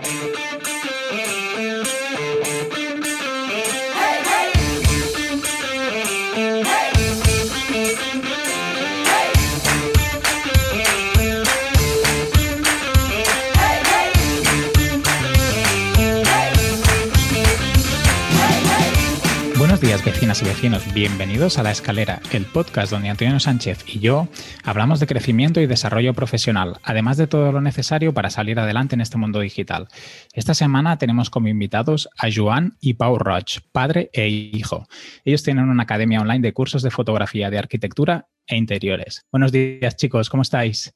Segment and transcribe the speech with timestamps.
[0.00, 0.33] días,
[20.04, 20.92] vecinas y vecinos.
[20.92, 24.28] Bienvenidos a La Escalera, el podcast donde Antonio Sánchez y yo
[24.62, 29.00] hablamos de crecimiento y desarrollo profesional, además de todo lo necesario para salir adelante en
[29.00, 29.88] este mundo digital.
[30.34, 34.86] Esta semana tenemos como invitados a Joan y Pau Roch, padre e hijo.
[35.24, 39.24] Ellos tienen una academia online de cursos de fotografía, de arquitectura e interiores.
[39.32, 40.94] Buenos días, chicos, ¿cómo estáis?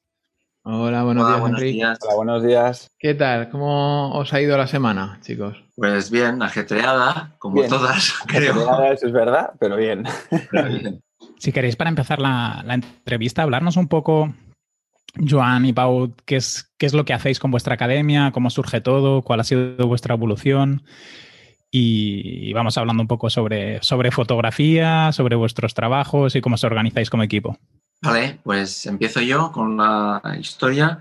[0.65, 1.99] Hola, buenos días, buenos Días.
[2.03, 2.91] Hola, buenos días.
[2.99, 3.49] ¿Qué tal?
[3.49, 5.68] ¿Cómo os ha ido la semana, chicos?
[5.79, 8.51] Pues bien, ajetreada, como todas, creo.
[8.51, 10.03] Ajetreada, eso es verdad, pero bien.
[11.39, 14.35] Si queréis, para empezar la, entrevista, hablarnos un poco,
[15.17, 18.81] Joan y Pau, ¿qué es, qué es lo que hacéis con vuestra academia, cómo surge
[18.81, 20.83] todo, cuál ha sido vuestra evolución.
[21.71, 27.09] Y vamos hablando un poco sobre, sobre fotografía, sobre vuestros trabajos y cómo os organizáis
[27.09, 27.57] como equipo.
[28.03, 30.99] Vale, pues empiezo yo con la historia.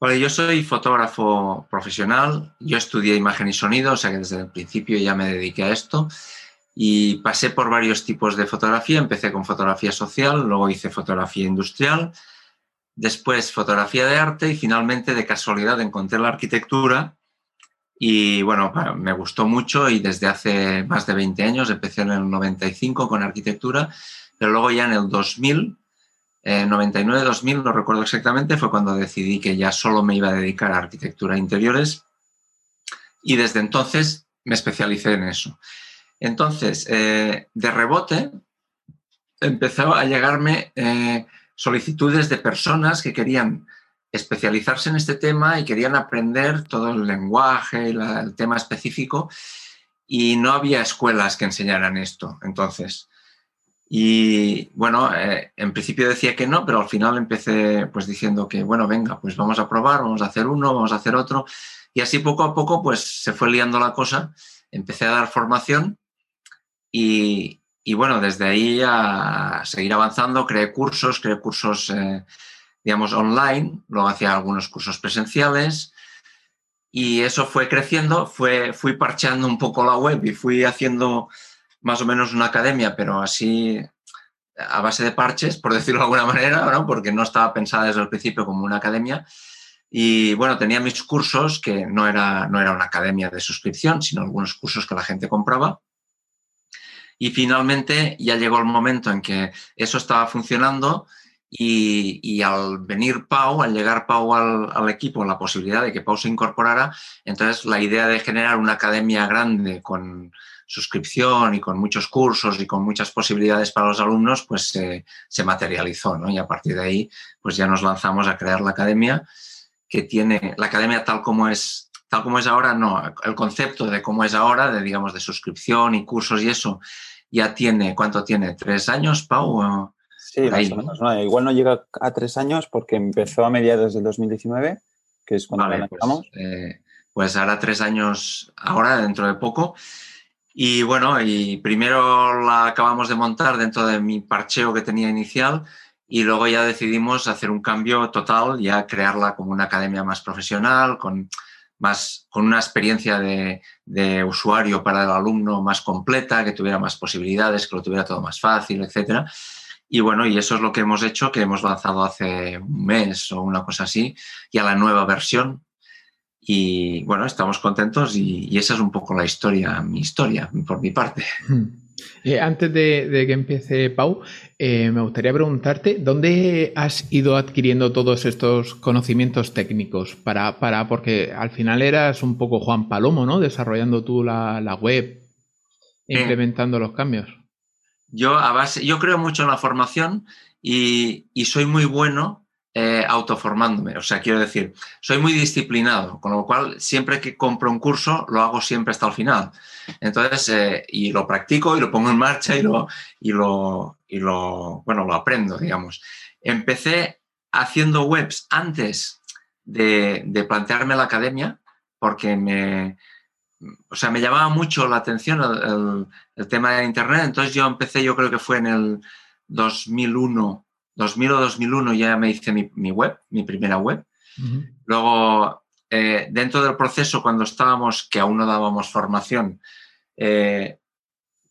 [0.00, 4.46] Vale, yo soy fotógrafo profesional, yo estudié imagen y sonido, o sea que desde el
[4.46, 6.08] principio ya me dediqué a esto
[6.72, 9.00] y pasé por varios tipos de fotografía.
[9.00, 12.12] Empecé con fotografía social, luego hice fotografía industrial,
[12.94, 17.16] después fotografía de arte y finalmente de casualidad encontré la arquitectura
[17.98, 22.30] y bueno, me gustó mucho y desde hace más de 20 años, empecé en el
[22.30, 23.88] 95 con arquitectura,
[24.38, 25.76] pero luego ya en el 2000
[26.44, 30.78] 99-2000, no recuerdo exactamente, fue cuando decidí que ya solo me iba a dedicar a
[30.78, 32.04] arquitectura de interiores
[33.22, 35.58] y desde entonces me especialicé en eso.
[36.20, 38.30] Entonces, eh, de rebote,
[39.40, 43.66] empezó a llegarme eh, solicitudes de personas que querían
[44.10, 49.30] especializarse en este tema y querían aprender todo el lenguaje, el tema específico,
[50.06, 52.38] y no había escuelas que enseñaran esto.
[52.42, 53.08] Entonces,
[53.88, 58.62] y bueno, eh, en principio decía que no, pero al final empecé pues diciendo que,
[58.62, 61.46] bueno, venga, pues vamos a probar, vamos a hacer uno, vamos a hacer otro.
[61.94, 64.34] Y así poco a poco pues se fue liando la cosa,
[64.70, 65.98] empecé a dar formación
[66.92, 72.24] y, y bueno, desde ahí a seguir avanzando, creé cursos, creé cursos, eh,
[72.84, 75.94] digamos, online, luego hacía algunos cursos presenciales
[76.90, 81.28] y eso fue creciendo, fue, fui parcheando un poco la web y fui haciendo
[81.80, 83.80] más o menos una academia, pero así
[84.58, 86.86] a base de parches, por decirlo de alguna manera, ¿no?
[86.86, 89.24] porque no estaba pensada desde el principio como una academia.
[89.90, 94.20] Y bueno, tenía mis cursos, que no era, no era una academia de suscripción, sino
[94.20, 95.80] algunos cursos que la gente compraba.
[97.18, 101.06] Y finalmente ya llegó el momento en que eso estaba funcionando
[101.50, 106.02] y, y al venir Pau, al llegar Pau al, al, equipo, la posibilidad de que
[106.02, 110.30] Pau se incorporara, entonces la idea de generar una academia grande con,
[110.68, 114.78] suscripción y con muchos cursos y con muchas posibilidades para los alumnos, pues
[115.28, 116.28] se materializó, ¿no?
[116.28, 119.26] Y a partir de ahí, pues ya nos lanzamos a crear la academia,
[119.88, 124.02] que tiene, la academia tal como es, tal como es ahora, no, el concepto de
[124.02, 126.80] cómo es ahora, de digamos, de suscripción y cursos y eso,
[127.30, 128.54] ya tiene, ¿cuánto tiene?
[128.54, 129.94] ¿Tres años, Pau?
[130.18, 131.22] Sí, más o menos, ¿no?
[131.22, 134.80] Igual no llega a tres años porque empezó a mediados del 2019,
[135.24, 136.02] que es cuando vale, pues,
[136.38, 136.82] eh,
[137.14, 139.74] pues ahora tres años, ahora, dentro de poco.
[140.60, 145.62] Y bueno, y primero la acabamos de montar dentro de mi parcheo que tenía inicial
[146.08, 150.98] y luego ya decidimos hacer un cambio total, ya crearla como una academia más profesional,
[150.98, 151.30] con,
[151.78, 156.96] más, con una experiencia de, de usuario para el alumno más completa, que tuviera más
[156.96, 159.28] posibilidades, que lo tuviera todo más fácil, etc.
[159.88, 163.30] Y bueno, y eso es lo que hemos hecho, que hemos lanzado hace un mes
[163.30, 164.16] o una cosa así,
[164.50, 165.62] ya la nueva versión,
[166.50, 170.90] y bueno, estamos contentos y, esa es un poco la historia, mi historia, por mi
[170.92, 171.22] parte.
[171.46, 171.64] Hmm.
[172.24, 174.22] Eh, antes de, que empiece Pau,
[174.58, 180.16] eh, me gustaría preguntarte, ¿dónde has ido adquiriendo todos estos conocimientos técnicos?
[180.16, 183.40] Para, para, porque al final eras un poco Juan Palomo, ¿no?
[183.40, 185.20] Desarrollando tú la, la web,
[186.06, 187.28] implementando los cambios.
[188.10, 190.24] Yo, a base, yo creo mucho en la formación
[190.62, 193.96] y, y soy muy bueno eh, autoformándome.
[193.96, 198.26] O sea, quiero decir, soy muy disciplinado, con lo cual siempre que compro un curso
[198.28, 199.50] lo hago siempre hasta el final.
[200.00, 202.86] Entonces, eh, y lo practico y lo pongo en marcha y lo,
[203.20, 206.02] y lo, y lo, bueno, lo aprendo, digamos.
[206.40, 207.20] Empecé
[207.52, 209.22] haciendo webs antes
[209.64, 211.58] de, de plantearme la academia
[211.98, 212.96] porque me,
[213.88, 216.06] o sea, me llamaba mucho la atención el,
[216.36, 217.22] el, tema de Internet.
[217.24, 219.00] Entonces yo empecé, yo creo que fue en el
[219.48, 220.67] 2001
[220.98, 224.04] 2000 o 2001 ya me hice mi, web, mi primera web.
[224.84, 229.60] Luego eh, dentro del proceso, cuando estábamos, que aún no dábamos formación,
[230.16, 230.78] eh,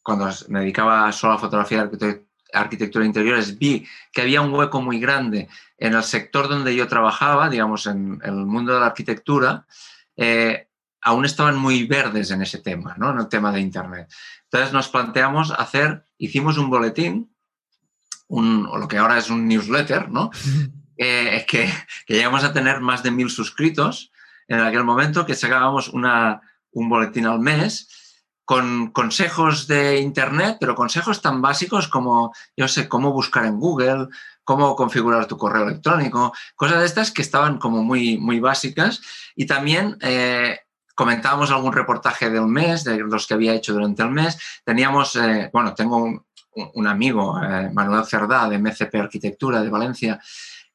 [0.04, 4.82] cuando me dedicaba solo a fotografía de arquitectura de interiores, vi que había un hueco
[4.82, 5.48] muy grande
[5.78, 9.66] en el sector donde yo trabajaba, digamos, en, el mundo de la arquitectura,
[10.18, 10.68] eh,
[11.02, 13.12] aún estaban muy verdes en ese tema, ¿no?
[13.12, 14.12] en el tema de Internet.
[14.44, 17.32] Entonces nos planteamos hacer, hicimos un boletín,
[18.28, 20.32] un, o lo que ahora es un newsletter, ¿no?
[21.00, 21.72] Eh, que,
[22.08, 24.12] que, llegamos a tener más de mil suscritos
[24.48, 26.42] en aquel momento, que sacábamos una,
[26.72, 27.88] un boletín al mes
[28.48, 34.08] con consejos de Internet, pero consejos tan básicos como, yo sé, cómo buscar en Google,
[34.46, 39.02] cómo configurar tu correo electrónico, cosas de estas que estaban como muy, muy básicas.
[39.36, 40.62] Y también eh,
[40.96, 44.38] comentábamos algún reportaje del mes, de los que había hecho durante el mes.
[44.64, 46.26] Teníamos, eh, bueno, tengo un,
[46.74, 50.20] un amigo, eh, Manuel Cerdá, de MCP Arquitectura de Valencia,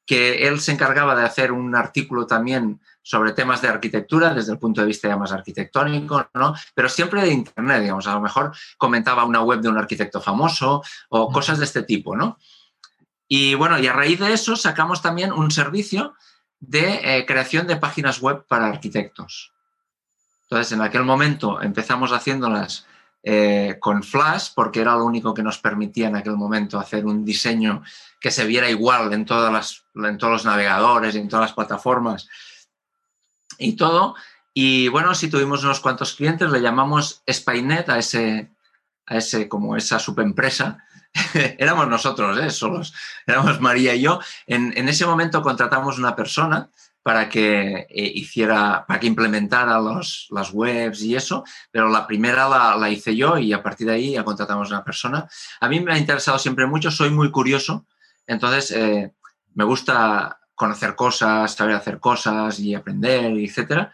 [0.05, 4.59] que él se encargaba de hacer un artículo también sobre temas de arquitectura desde el
[4.59, 6.53] punto de vista ya más arquitectónico, ¿no?
[6.73, 10.81] Pero siempre de Internet, digamos, a lo mejor comentaba una web de un arquitecto famoso
[11.09, 12.37] o cosas de este tipo, ¿no?
[13.27, 16.15] Y bueno, y a raíz de eso sacamos también un servicio
[16.59, 19.53] de eh, creación de páginas web para arquitectos.
[20.43, 22.85] Entonces, en aquel momento empezamos haciéndolas
[23.25, 27.23] eh, con Flash, porque era lo único que nos permitía en aquel momento hacer un
[27.23, 27.81] diseño
[28.19, 32.27] que se viera igual en, todas las, en todos los navegadores en todas las plataformas
[33.57, 34.15] y todo.
[34.53, 38.51] Y bueno, si tuvimos unos cuantos clientes, le llamamos Spynet a ese,
[39.05, 40.85] a ese como esa subempresa.
[41.57, 42.49] éramos nosotros, ¿eh?
[42.49, 42.93] solos,
[43.25, 44.19] éramos María y yo.
[44.47, 46.69] En, en ese momento contratamos una persona
[47.03, 52.47] para que eh, hiciera, para que implementara los, las webs y eso, pero la primera
[52.47, 55.27] la, la, hice yo y a partir de ahí ya contratamos a una persona.
[55.59, 57.85] A mí me ha interesado siempre mucho, soy muy curioso,
[58.25, 59.13] entonces eh,
[59.53, 63.89] me gusta conocer cosas, saber hacer cosas y aprender, etc.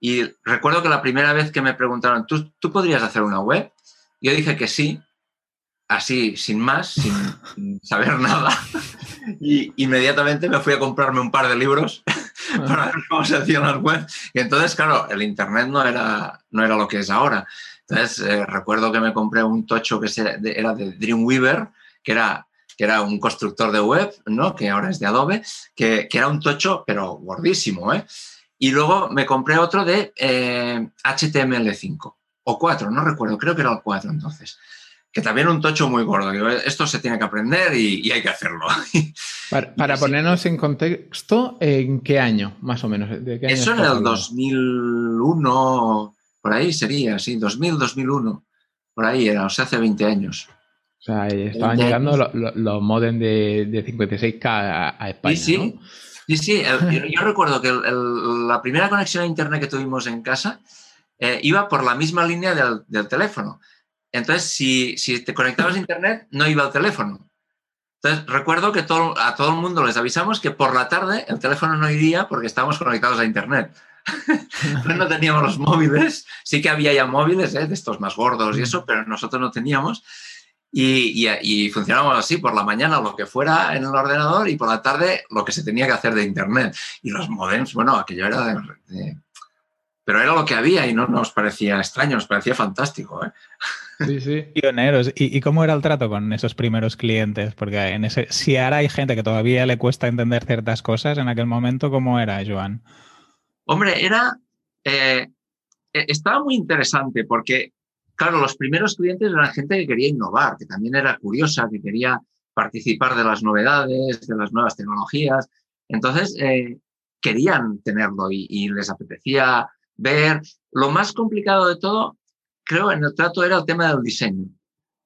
[0.00, 3.70] Y recuerdo que la primera vez que me preguntaron, ¿tú, ¿tú podrías hacer una web?
[4.22, 5.02] Yo dije que sí,
[5.86, 8.56] así, sin más, sin saber nada.
[9.38, 12.04] Y inmediatamente me fui a comprarme un par de libros
[12.66, 14.30] para ver cómo se hacían las webs.
[14.32, 17.46] Y entonces, claro, el Internet no era, no era lo que es ahora.
[17.88, 21.68] Entonces, eh, recuerdo que me compré un tocho que era de Dreamweaver,
[22.02, 22.46] que era,
[22.76, 24.54] que era un constructor de web, ¿no?
[24.54, 25.42] que ahora es de Adobe,
[25.74, 27.92] que, que era un tocho, pero gordísimo.
[27.92, 28.04] ¿eh?
[28.58, 33.72] Y luego me compré otro de eh, HTML5 o 4, no recuerdo, creo que era
[33.72, 34.58] el 4 entonces
[35.18, 36.48] que también un tocho muy gordo.
[36.48, 38.66] Esto se tiene que aprender y, hay que hacerlo.
[39.50, 43.10] Para, ponernos en contexto, ¿en qué año, más o menos?
[43.42, 48.44] Eso en el 2001, por ahí sería, sí, 2000, 2001,
[48.94, 50.46] por ahí era, o sea, hace 20 años.
[51.00, 55.80] O sea, estaban llegando los, modems de, 56K a, España, sí, sí.
[56.28, 56.62] Sí, sí,
[57.10, 60.60] yo, recuerdo que la primera conexión a Internet que tuvimos en casa
[61.18, 63.58] eh, iba por la misma línea del, del teléfono.
[64.12, 67.28] Entonces, si, si te conectabas a Internet, no iba al teléfono.
[68.02, 71.40] Entonces, recuerdo que todo, a todo el mundo les avisamos que por la tarde el
[71.40, 73.76] teléfono no iría porque estábamos conectados a Internet.
[74.96, 77.66] no teníamos los móviles, sí que había ya móviles ¿eh?
[77.66, 80.04] de estos más gordos y eso, pero nosotros no teníamos.
[80.70, 84.68] Y, y, funcionábamos así, por la mañana lo que fuera en el ordenador y por
[84.68, 86.76] la tarde lo que se tenía que hacer de Internet.
[87.02, 88.44] Y los modems, bueno, aquello era
[88.86, 89.16] de,
[90.08, 93.22] pero era lo que había y no nos parecía extraño, nos parecía fantástico.
[93.26, 93.30] ¿eh?
[94.06, 94.40] Sí, sí.
[94.54, 95.12] Pioneros.
[95.14, 97.54] ¿Y, cómo era el trato con esos primeros clientes?
[97.54, 101.28] Porque en ese, si ahora hay gente que todavía le cuesta entender ciertas cosas, en
[101.28, 102.82] aquel momento, ¿cómo era, Joan?
[103.66, 104.34] Hombre, era.
[104.82, 105.28] Eh,
[105.92, 107.74] e, estaba muy interesante porque,
[108.14, 112.18] claro, los primeros clientes eran gente que quería innovar, que también era curiosa, que quería
[112.54, 115.50] participar de las novedades, de las nuevas tecnologías.
[115.86, 116.78] Entonces, eh,
[117.20, 120.40] querían tenerlo y les apetecía ver.
[120.72, 122.16] Lo más complicado de todo
[122.64, 124.46] creo en el trato era el tema del diseño,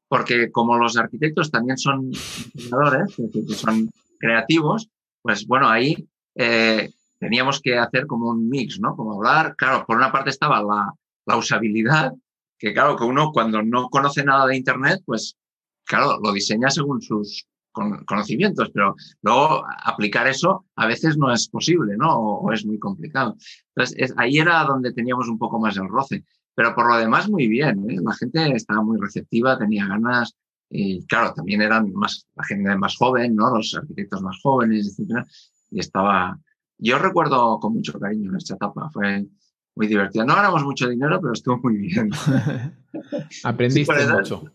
[0.09, 3.15] porque como los arquitectos también son diseñadores,
[3.57, 4.89] son creativos,
[5.23, 8.97] pues bueno, ahí eh, teníamos que hacer como un mix, ¿no?
[8.97, 10.93] Como hablar, claro, por una parte estaba la,
[11.25, 12.13] la usabilidad,
[12.59, 15.37] que claro, que uno cuando no conoce nada de Internet, pues
[15.85, 21.97] claro, lo diseña según sus conocimientos, pero luego aplicar eso a veces no es posible,
[21.97, 22.17] ¿no?
[22.17, 23.37] O, es muy complicado.
[23.75, 26.25] Entonces, ahí era donde teníamos un poco más el roce.
[26.55, 27.91] Pero por lo demás, muy bien.
[27.91, 27.97] ¿eh?
[28.03, 30.37] La gente estaba muy receptiva, tenía ganas.
[30.69, 33.57] Y claro, también eran más, la gente más joven, ¿no?
[33.57, 35.27] Los arquitectos más jóvenes, etc.
[35.71, 36.39] Y estaba.
[36.79, 38.91] Yo recuerdo con mucho cariño esta etapa.
[38.91, 39.27] Fue
[39.75, 40.25] muy divertida.
[40.25, 42.11] No ganamos mucho dinero, pero estuvo muy bien.
[43.45, 44.53] Aprendiste mucho.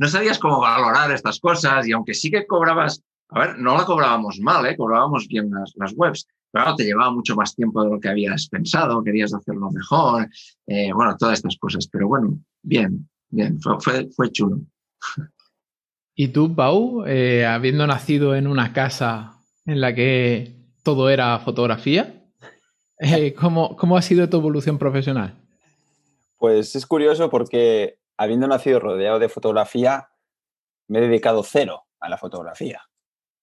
[0.00, 3.84] No sabías cómo valorar estas cosas y aunque sí que cobrabas a ver, no la
[3.84, 4.76] cobrábamos mal, ¿eh?
[4.76, 8.48] cobrábamos bien las, las webs, pero te llevaba mucho más tiempo de lo que habías
[8.48, 10.28] pensado, querías hacerlo mejor,
[10.66, 14.60] eh, bueno, todas estas cosas, pero bueno, bien, bien, fue, fue, chulo.
[16.14, 22.24] ¿Y tú, Pau, eh, habiendo nacido en una casa en la que todo era fotografía,
[22.98, 25.36] eh, ¿cómo, ¿cómo ha sido tu evolución profesional?
[26.36, 30.10] Pues es curioso porque habiendo nacido rodeado de fotografía,
[30.88, 32.82] me he dedicado cero a la fotografía.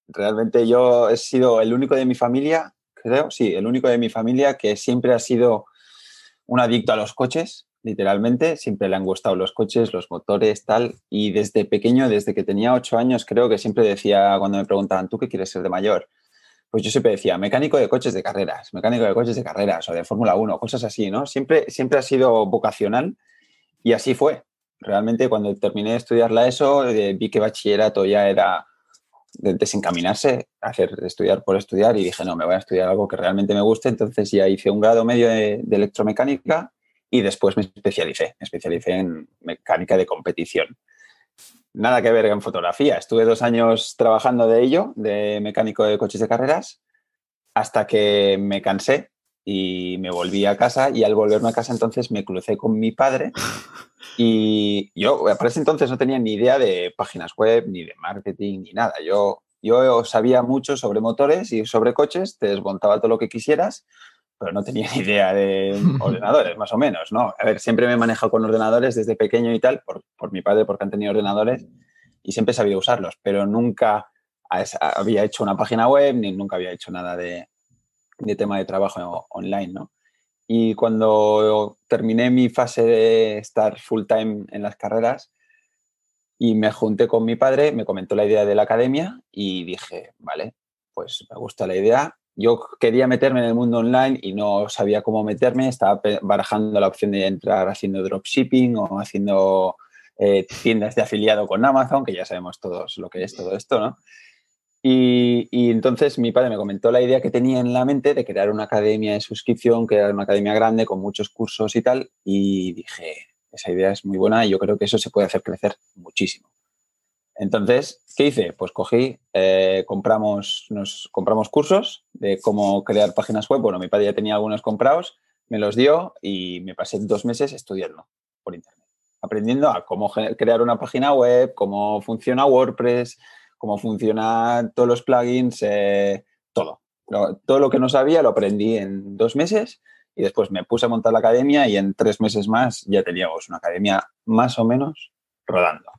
[0.08, 2.74] Realmente yo he sido el único de mi familia
[3.08, 5.66] creo, sí, el único de mi familia que siempre ha sido
[6.46, 10.96] un adicto a los coches, literalmente, siempre le han gustado los coches, los motores, tal,
[11.10, 15.08] y desde pequeño, desde que tenía ocho años, creo que siempre decía, cuando me preguntaban,
[15.08, 16.10] ¿tú qué quieres ser de mayor?
[16.70, 19.94] Pues yo siempre decía, mecánico de coches de carreras, mecánico de coches de carreras o
[19.94, 21.26] de Fórmula 1, cosas así, ¿no?
[21.26, 23.16] Siempre, siempre ha sido vocacional
[23.84, 24.44] y así fue.
[24.80, 28.68] Realmente cuando terminé de estudiar la ESO, eh, vi que bachillerato ya era
[29.34, 33.54] desencaminarse, hacer estudiar por estudiar y dije, no, me voy a estudiar algo que realmente
[33.54, 33.90] me guste.
[33.90, 36.72] Entonces ya hice un grado medio de, electromecánica
[37.10, 40.78] y después me especialicé, me especialicé en mecánica de competición.
[41.74, 42.98] Nada que ver en fotografía.
[42.98, 46.82] Estuve dos años trabajando de ello, de mecánico de coches de carreras,
[47.54, 49.12] hasta que me cansé
[49.50, 52.92] y me volví a casa y al volverme a casa entonces me crucé con mi
[52.92, 53.32] padre
[54.18, 58.64] y yo para ese entonces no tenía ni idea de páginas web, ni de marketing,
[58.64, 58.96] ni nada.
[59.06, 63.86] Yo, yo sabía mucho sobre motores y sobre coches, te desmontaba todo lo que quisieras,
[64.38, 67.34] pero no tenía ni idea de ordenadores, más o menos, ¿no?
[67.40, 70.42] A ver, siempre me he manejado con ordenadores desde pequeño y tal, por, por mi
[70.42, 71.66] padre, porque han tenido ordenadores,
[72.22, 74.12] y siempre sabía usarlos, pero nunca
[74.50, 77.48] había hecho una página web, ni nunca había hecho nada de,
[78.20, 79.92] de tema de trabajo online, ¿no?
[80.48, 85.32] Y cuando terminé mi fase de estar full time en las carreras
[86.40, 90.14] y me junté con mi padre, me comentó la idea de la academia y dije,
[90.20, 90.56] vale,
[90.94, 92.18] pues me gusta la idea.
[92.36, 96.88] Yo quería meterme en el mundo online y no sabía cómo meterme, estaba barajando la
[96.88, 99.76] opción de entrar haciendo dropshipping o haciendo
[100.18, 103.80] eh, tiendas de afiliado con Amazon, que ya sabemos todos lo que es todo esto,
[103.80, 103.98] ¿no?
[104.82, 108.50] Y, entonces mi padre me comentó la idea que tenía en la mente de crear
[108.50, 112.12] una academia de suscripción, crear una academia grande con muchos cursos y tal.
[112.24, 115.44] Y dije, esa idea es muy buena y yo creo que eso se puede hacer
[115.44, 116.50] crecer muchísimo.
[117.36, 118.54] Entonces, ¿qué hice?
[118.54, 123.62] Pues cogí, eh, compramos, nos compramos cursos de cómo crear páginas web.
[123.62, 125.20] Bueno, mi padre ya tenía algunos comprados,
[125.50, 128.08] me los dio y me pasé dos meses estudiando
[128.44, 128.88] por internet,
[129.22, 133.20] aprendiendo a cómo crear una página web, cómo funciona WordPress,
[133.58, 136.82] cómo funcionan todos los plugins, eh, todo.
[137.46, 139.82] Todo lo que no sabía lo aprendí en dos meses
[140.14, 143.48] y después me puse a montar la academia y en tres meses más ya teníamos
[143.48, 145.12] una academia más o menos
[145.46, 145.92] rodando.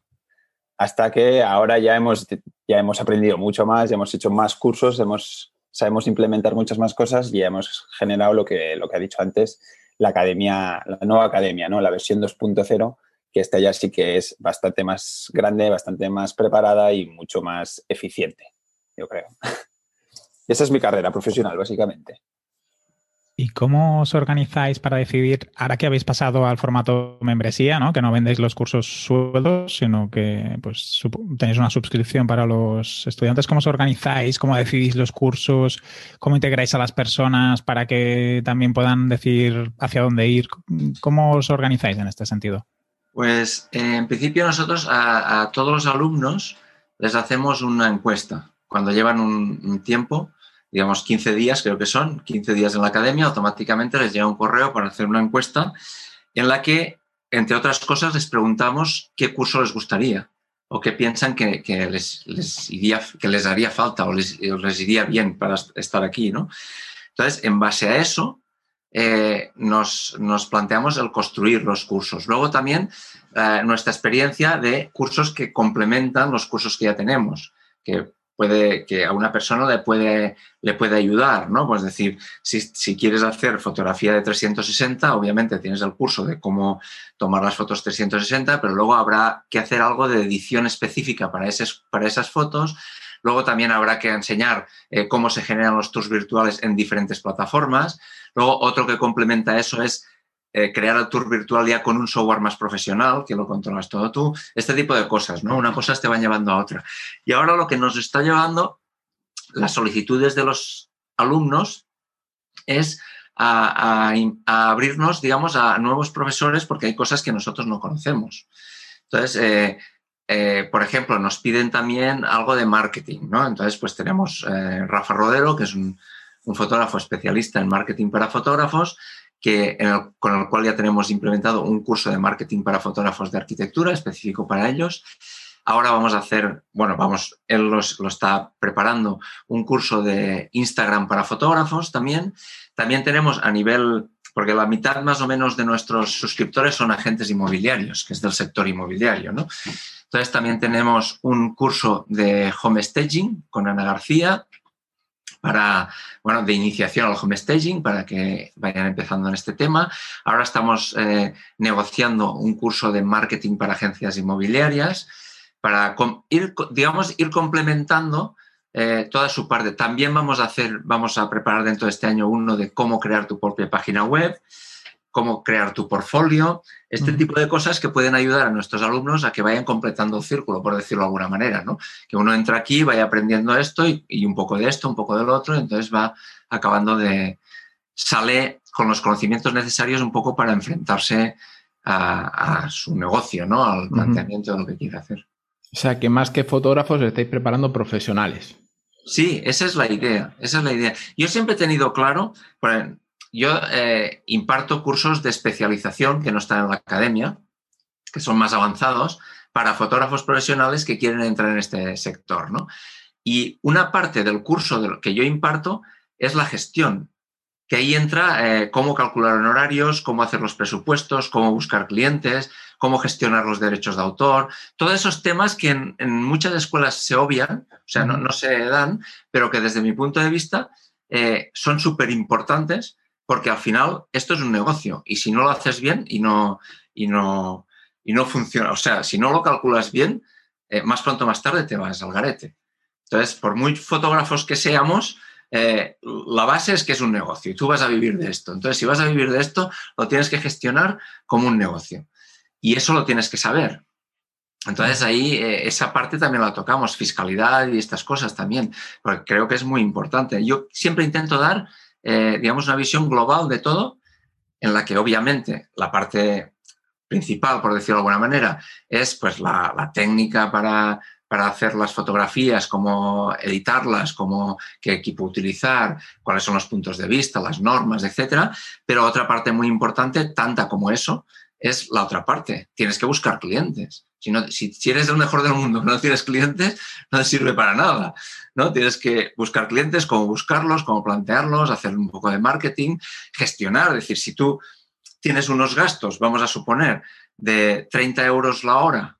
[0.76, 2.26] Hasta que ahora ya hemos,
[2.68, 6.94] ya hemos aprendido mucho más, ya hemos hecho más cursos, hemos, sabemos implementar muchas más
[6.94, 9.60] cosas y hemos generado lo que, lo que ha dicho antes,
[9.96, 11.80] la academia, la nueva academia, ¿no?
[11.80, 12.96] la versión 2.0
[13.32, 17.84] que esta ya sí que es bastante más grande, bastante más preparada y mucho más
[17.88, 18.54] eficiente,
[18.96, 19.26] yo creo.
[20.48, 22.22] Esa es mi carrera profesional, básicamente.
[23.40, 27.92] ¿Y cómo os organizáis para decidir, ahora que habéis pasado al formato membresía, ¿no?
[27.92, 31.00] que no vendéis los cursos sueldos, sino que pues,
[31.38, 34.40] tenéis una suscripción para los estudiantes, ¿cómo os organizáis?
[34.40, 35.80] ¿Cómo decidís los cursos?
[36.18, 40.48] ¿Cómo integráis a las personas para que también puedan decir hacia dónde ir?
[41.00, 42.66] ¿Cómo os organizáis en este sentido?
[43.18, 46.56] Pues en principio nosotros a, todos los alumnos
[46.98, 48.52] les hacemos una encuesta.
[48.68, 50.30] Cuando llevan un, tiempo,
[50.70, 54.36] digamos 15 días creo que son, 15 días en la academia, automáticamente les llega un
[54.36, 55.72] correo para hacer una encuesta
[56.32, 57.00] en la que,
[57.32, 60.30] entre otras cosas, les preguntamos qué curso les gustaría
[60.68, 61.60] o qué piensan que,
[61.90, 66.30] les, iría, que les haría falta o les, les, iría bien para estar aquí.
[66.30, 66.48] ¿no?
[67.08, 68.40] Entonces, en base a eso,
[68.90, 70.16] eh, nos,
[70.50, 72.26] planteamos el construir los cursos.
[72.26, 72.90] Luego también
[73.34, 77.52] eh, nuestra experiencia de cursos que complementan los cursos que ya tenemos,
[77.84, 81.66] que puede que a una persona le puede, le puede ayudar, ¿no?
[81.66, 86.80] Pues decir, si, quieres hacer fotografía de 360, obviamente tienes el curso de cómo
[87.16, 91.48] tomar las fotos 360, pero luego habrá que hacer algo de edición específica para,
[91.90, 92.76] para esas fotos.
[93.22, 97.98] Luego también habrá que enseñar eh, cómo se generan los tours virtuales en diferentes plataformas.
[98.34, 100.06] Luego, otro que complementa eso es
[100.52, 104.10] eh, crear el tour virtual ya con un software más profesional, que lo controlas todo
[104.10, 104.34] tú.
[104.54, 105.56] Este tipo de cosas, ¿no?
[105.56, 106.84] Una cosa te van llevando a otra.
[107.24, 108.80] Y ahora lo que nos está llevando
[109.54, 111.86] las solicitudes de los alumnos
[112.66, 113.00] es
[113.36, 114.12] a,
[114.46, 118.48] abrirnos, digamos, a nuevos profesores porque hay cosas que nosotros no conocemos.
[119.04, 119.78] Entonces, eh,
[120.70, 123.46] por ejemplo, nos piden también algo de marketing, ¿no?
[123.46, 124.44] Entonces, pues tenemos
[124.86, 125.98] Rafa Rodero, que es un,
[126.44, 128.98] un, fotógrafo especialista en marketing para fotógrafos,
[129.40, 129.78] que,
[130.18, 134.46] con el cual ya tenemos implementado un curso de marketing para fotógrafos de arquitectura específico
[134.46, 135.04] para ellos.
[135.64, 141.24] Ahora vamos a hacer, bueno, vamos, él lo está preparando, un curso de Instagram para
[141.24, 142.34] fotógrafos también.
[142.74, 147.28] También tenemos a nivel, porque la mitad más o menos de nuestros suscriptores son agentes
[147.30, 149.46] inmobiliarios, que es del sector inmobiliario, ¿no?
[150.10, 154.46] Entonces también tenemos un curso de home staging con Ana García,
[155.40, 155.88] para,
[156.22, 159.90] bueno, de iniciación al home staging para que vayan empezando en este tema.
[160.24, 165.08] Ahora estamos eh, negociando un curso de marketing para agencias inmobiliarias
[165.60, 165.94] para
[166.28, 168.36] ir, digamos, ir complementando
[168.72, 169.72] eh, toda su parte.
[169.72, 173.26] También vamos a hacer, vamos a preparar dentro de este año uno de cómo crear
[173.26, 174.40] tu propia página web,
[175.18, 179.32] cómo crear tu portfolio, este tipo de cosas que pueden ayudar a nuestros alumnos a
[179.32, 181.76] que vayan completando el círculo, por decirlo de alguna manera, ¿no?
[182.08, 185.28] Que uno entra aquí, vaya aprendiendo esto y, un poco de esto, un poco del
[185.28, 186.14] otro, entonces va
[186.48, 187.40] acabando de,
[187.96, 191.34] sale con los conocimientos necesarios un poco para enfrentarse
[191.82, 193.64] a, su negocio, ¿no?
[193.64, 195.26] Al planteamiento de lo que quiere hacer.
[195.72, 198.54] O sea, que más que fotógrafos estáis preparando profesionales.
[199.04, 200.94] Sí, esa es la idea, esa es la idea.
[201.16, 202.34] Yo siempre he tenido claro,
[203.32, 207.38] yo eh, imparto cursos de especialización que no están en la academia,
[208.12, 209.18] que son más avanzados,
[209.52, 212.50] para fotógrafos profesionales que quieren entrar en este sector.
[212.50, 212.68] ¿no?
[213.24, 215.82] Y una parte del curso de lo que yo imparto
[216.18, 217.10] es la gestión,
[217.68, 222.98] que ahí entra eh, cómo calcular honorarios, cómo hacer los presupuestos, cómo buscar clientes, cómo
[222.98, 227.76] gestionar los derechos de autor, todos esos temas que en, muchas escuelas se obvian, o
[227.84, 230.70] sea, no, se dan, pero que desde mi punto de vista
[231.10, 232.96] eh, son súper importantes
[233.28, 236.60] porque al final esto es un negocio y si no lo haces bien y no,
[236.94, 237.66] y no,
[238.02, 240.22] y no funciona, o sea, si no lo calculas bien,
[240.70, 242.56] eh, más pronto o más tarde te vas al garete.
[243.04, 245.18] Entonces, por muy fotógrafos que seamos,
[245.50, 248.54] eh, la base es que es un negocio y tú vas a vivir de esto.
[248.54, 252.06] Entonces, si vas a vivir de esto, lo tienes que gestionar como un negocio.
[252.62, 253.84] Y eso lo tienes que saber.
[254.66, 259.48] Entonces ahí eh, esa parte también la tocamos, fiscalidad y estas cosas también, porque creo
[259.48, 260.42] que es muy importante.
[260.42, 261.68] Yo siempre intento dar
[262.02, 263.98] eh, digamos, una visión global de todo,
[264.60, 266.52] en la que obviamente la parte
[267.06, 273.34] principal, por decirlo de alguna manera, es pues la, técnica para, hacer las fotografías, cómo
[273.40, 278.50] editarlas, cómo qué equipo utilizar, cuáles son los puntos de vista, las normas, etcétera.
[278.84, 281.26] Pero otra parte muy importante, tanta como eso,
[281.58, 282.68] es la otra parte.
[282.74, 284.07] Tienes que buscar clientes.
[284.18, 287.74] Si, no, si, eres el mejor del mundo no tienes clientes, no te sirve para
[287.74, 288.14] nada.
[288.54, 288.72] ¿no?
[288.72, 292.98] Tienes que buscar clientes, cómo buscarlos, cómo plantearlos, hacer un poco de marketing,
[293.32, 293.88] gestionar.
[293.88, 294.60] Es decir, si tú
[295.20, 297.02] tienes unos gastos, vamos a suponer,
[297.36, 299.18] de 30 euros la hora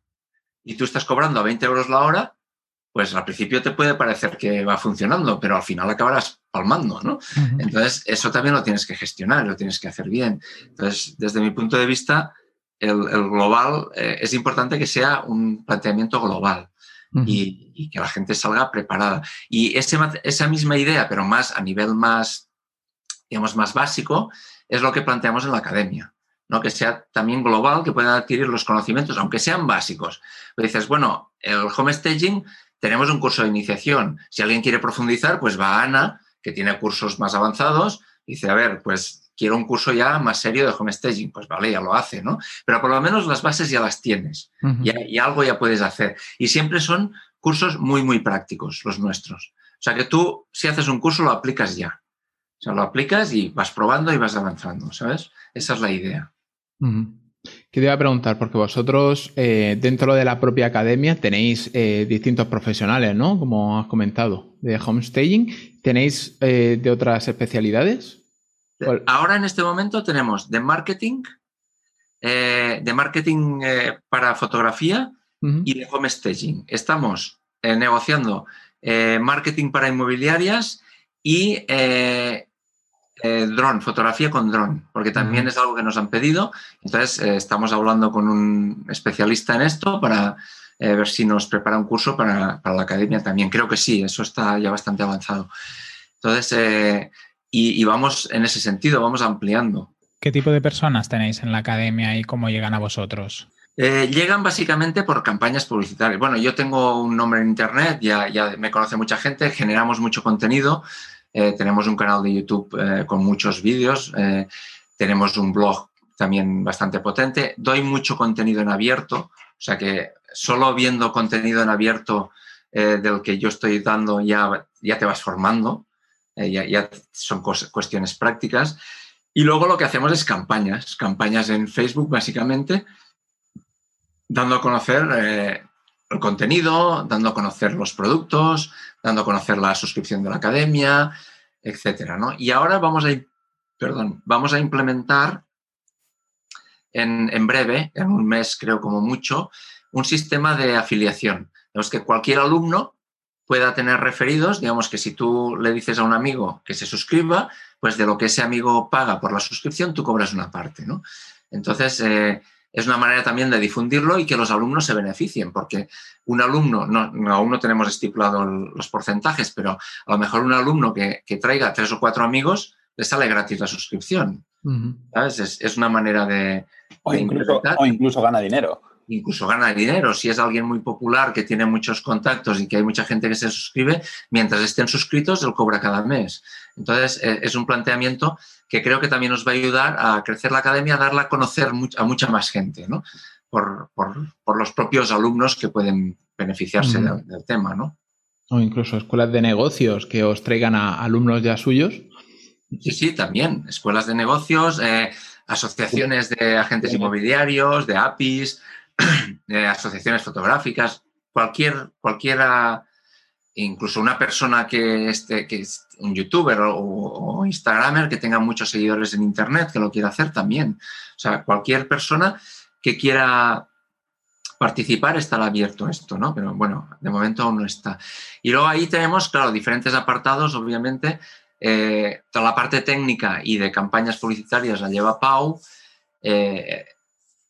[0.64, 2.34] y tú estás cobrando a 20 euros la hora,
[2.92, 7.18] pues al principio te puede parecer que va funcionando, pero al final acabarás palmando, ¿no?
[7.58, 10.42] Entonces, eso también lo tienes que gestionar, lo tienes que hacer bien.
[10.62, 12.34] Entonces, desde mi punto de vista,
[12.80, 12.96] el,
[13.30, 16.70] global eh, es importante que sea un planteamiento global
[17.26, 19.22] y, que la gente salga preparada.
[19.48, 22.50] Y esa misma idea, pero más a nivel más,
[23.30, 24.30] digamos, más básico,
[24.68, 26.14] es lo que planteamos en la academia.
[26.50, 26.62] ¿no?
[26.62, 30.22] que sea también global, que puedan adquirir los conocimientos, aunque sean básicos.
[30.56, 32.42] Pero dices, bueno, el home staging
[32.80, 34.18] tenemos un curso de iniciación.
[34.30, 38.48] Si alguien quiere profundizar, pues va a Ana, que tiene cursos más avanzados, y dice,
[38.48, 41.81] a ver, pues quiero un curso ya más serio de home staging, pues vale, ya
[41.81, 42.38] lo hace, ¿no?
[42.66, 44.51] Pero por lo menos las bases ya las tienes
[44.83, 46.16] y, algo ya puedes hacer.
[46.38, 49.55] Y siempre son cursos muy, muy prácticos los nuestros.
[49.57, 52.03] O sea que tú, si haces un curso, lo aplicas ya.
[52.59, 55.31] O sea, lo aplicas y vas probando y vas avanzando, ¿sabes?
[55.55, 56.33] Esa es la idea.
[57.70, 63.38] Quería preguntar, porque vosotros eh, dentro de la propia academia tenéis eh, distintos profesionales, ¿no?
[63.38, 65.81] Como has comentado, de home staging.
[65.83, 68.17] ¿Tenéis eh, de otras especialidades?
[69.06, 71.22] Ahora en este momento tenemos de marketing,
[72.20, 76.64] eh, de marketing eh, para fotografía y de home staging.
[76.66, 78.46] Estamos eh, negociando
[79.20, 80.82] marketing para inmobiliarias
[81.22, 81.64] y
[83.22, 86.52] drone, fotografía con drone, porque también es algo que nos han pedido.
[86.82, 90.36] Entonces estamos hablando con un especialista en esto para
[90.78, 93.50] ver si nos prepara un curso para, para, la academia también.
[93.50, 95.48] Creo que sí, eso está ya bastante avanzado.
[96.14, 97.10] Entonces,
[97.50, 99.90] y, vamos en ese sentido, vamos ampliando.
[100.20, 103.48] ¿Qué tipo de personas tenéis en la academia y cómo llegan a vosotros?
[103.76, 106.18] Eh, llegan básicamente por campañas publicitarias.
[106.18, 110.22] Bueno, yo tengo un nombre en Internet, ya, ya me conoce mucha gente, generamos mucho
[110.22, 110.82] contenido,
[111.32, 114.12] eh, tenemos un canal de YouTube eh, con muchos vídeos,
[114.96, 120.74] tenemos un blog también bastante potente, doy mucho contenido en abierto, o sea que solo
[120.74, 122.32] viendo contenido en abierto
[122.72, 125.87] del que yo estoy dando ya, ya te vas formando,
[126.38, 128.79] eh, ya, son cuestiones prácticas.
[129.35, 132.87] Y luego lo que hacemos es campañas, campañas en Facebook básicamente,
[134.29, 135.62] dando a conocer eh,
[136.11, 138.72] el contenido, dando a conocer los productos,
[139.03, 141.12] dando a conocer la suscripción de la academia,
[141.61, 142.16] etcétera.
[142.16, 142.35] ¿no?
[142.38, 143.09] Y ahora vamos a,
[143.77, 145.44] perdón, vamos a implementar
[146.92, 149.51] en, en, breve, en un mes creo como mucho,
[149.92, 151.51] un sistema de afiliación.
[151.74, 152.97] Es que cualquier alumno
[153.48, 157.48] pueda tener referidos, digamos que si tú le dices a un amigo que se suscriba,
[157.80, 161.02] pues de lo que ese amigo paga por la suscripción, tú cobras una parte, ¿no?
[161.50, 165.88] Entonces, eh, es una manera también de difundirlo y que los alumnos se beneficien, porque
[166.26, 170.92] un alumno, no, aún no tenemos estipulado los porcentajes, pero a lo mejor un alumno
[170.92, 174.44] que, traiga tres o cuatro amigos, le sale gratis la suscripción.
[175.26, 176.66] Es, una manera de...
[177.78, 180.14] o incluso gana dinero incluso gana dinero.
[180.14, 183.34] Si es alguien muy popular que tiene muchos contactos y que hay mucha gente que
[183.34, 186.42] se suscribe, mientras estén suscritos, él cobra cada mes.
[186.76, 190.52] Entonces, eh, es un planteamiento que creo que también nos va a ayudar a crecer
[190.52, 193.02] la academia, a darla a conocer a mucha más gente, ¿no?
[193.50, 193.90] Por,
[194.46, 197.96] los propios alumnos que pueden beneficiarse del, tema, ¿no?
[198.50, 201.94] O incluso escuelas de negocios que os traigan a alumnos ya suyos.
[202.80, 203.64] Sí, sí, también.
[203.68, 205.10] Escuelas de negocios, eh,
[205.46, 208.60] asociaciones de agentes inmobiliarios, de APIs,
[209.68, 212.84] asociaciones fotográficas, cualquier, cualquiera,
[213.54, 219.14] incluso una persona que, esté, que es un youtuber o, instagramer que tenga muchos seguidores
[219.14, 220.78] en internet, que lo quiera hacer también.
[220.80, 222.40] O sea, cualquier persona
[222.82, 223.68] que quiera
[224.58, 226.34] participar estará abierto esto, ¿no?
[226.34, 227.98] Pero bueno, de momento aún no está.
[228.42, 231.20] Y luego ahí tenemos, claro, diferentes apartados, obviamente.
[231.61, 235.61] Eh, toda la parte técnica y de campañas publicitarias la lleva Pau.
[236.20, 236.84] Eh,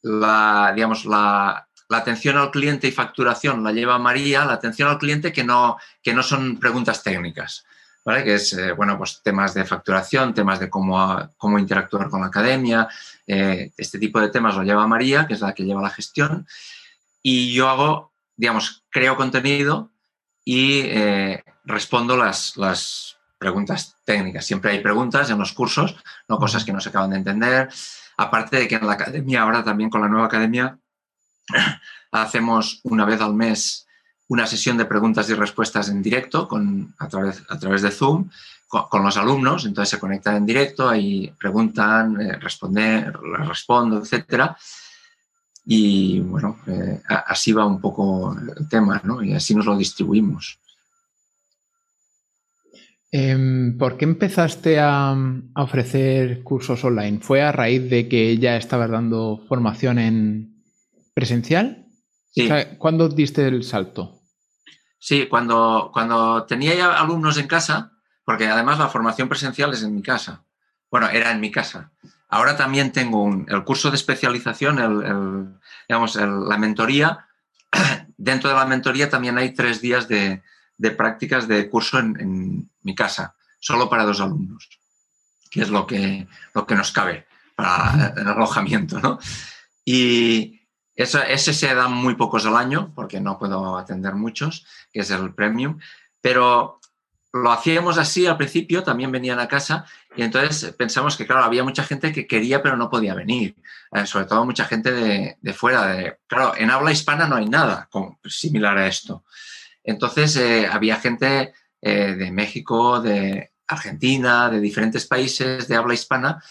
[0.03, 5.33] la, digamos, la, atención al cliente y facturación la lleva María, la atención al cliente
[5.33, 7.65] que no, que no son preguntas técnicas,
[8.05, 8.25] ¿vale?
[8.25, 12.27] Que es, eh, bueno, pues temas de facturación, temas de cómo, cómo interactuar con la
[12.27, 12.89] academia,
[13.27, 16.47] eh, este tipo de temas lo lleva María, que es la que lleva la gestión,
[17.23, 19.91] y yo hago, digamos, creo contenido
[20.45, 24.45] y eh, respondo las, las preguntas técnicas.
[24.45, 25.97] Siempre hay preguntas en los cursos,
[26.29, 27.69] no cosas que no se acaban de entender.
[28.19, 30.77] Aparte de que en la academia, ahora también con la nueva academia,
[32.13, 33.87] hacemos una vez al mes
[34.27, 38.29] una sesión de preguntas y respuestas en directo con, a, través, a través de Zoom
[38.67, 39.65] con, los alumnos.
[39.65, 44.51] Entonces se conectan en directo, ahí preguntan, eh, responder, les respondo, etc.
[45.65, 49.23] Y bueno, eh, así va un poco el tema, ¿no?
[49.23, 50.59] Y así nos lo distribuimos.
[53.11, 55.17] Em, ¿Por qué empezaste a,
[55.57, 57.21] ofrecer cursos online?
[57.21, 60.63] ¿Fue a raíz de que ya estabas dando formación en
[61.15, 61.87] presencial?
[62.33, 62.49] Sí.
[62.77, 64.21] ¿Cuándo diste el salto?
[64.99, 67.93] Sí, cuando, cuando tenía ya alumnos en casa,
[68.25, 70.45] porque además la formación presencial es en mi casa.
[70.91, 71.93] Bueno, era en mi casa.
[72.29, 75.55] Ahora también tengo el curso de especialización, el,
[75.89, 77.27] digamos, la mentoría.
[78.19, 80.43] Dentro de la mentoría también hay tres días de,
[80.79, 84.69] de prácticas de curso en, mi casa, solo para dos alumnos,
[85.51, 88.99] que es lo que, lo que nos cabe para el alojamiento.
[89.01, 89.19] ¿no?
[89.85, 90.61] Y
[90.95, 95.11] eso, ese se da muy pocos al año, porque no puedo atender muchos, que es
[95.11, 95.79] el premium,
[96.23, 96.79] pero
[97.33, 99.85] lo hacíamos así al principio, también venían a casa
[100.17, 103.57] y entonces pensamos que, claro, había mucha gente que quería pero no podía venir,
[103.93, 105.87] eh, sobre todo mucha gente de, de, fuera.
[105.87, 107.89] De, claro, en habla hispana no hay nada
[108.25, 109.25] similar a esto.
[109.89, 116.43] Entonces, eh, había gente eh, de México, de Argentina, de diferentes países de habla hispana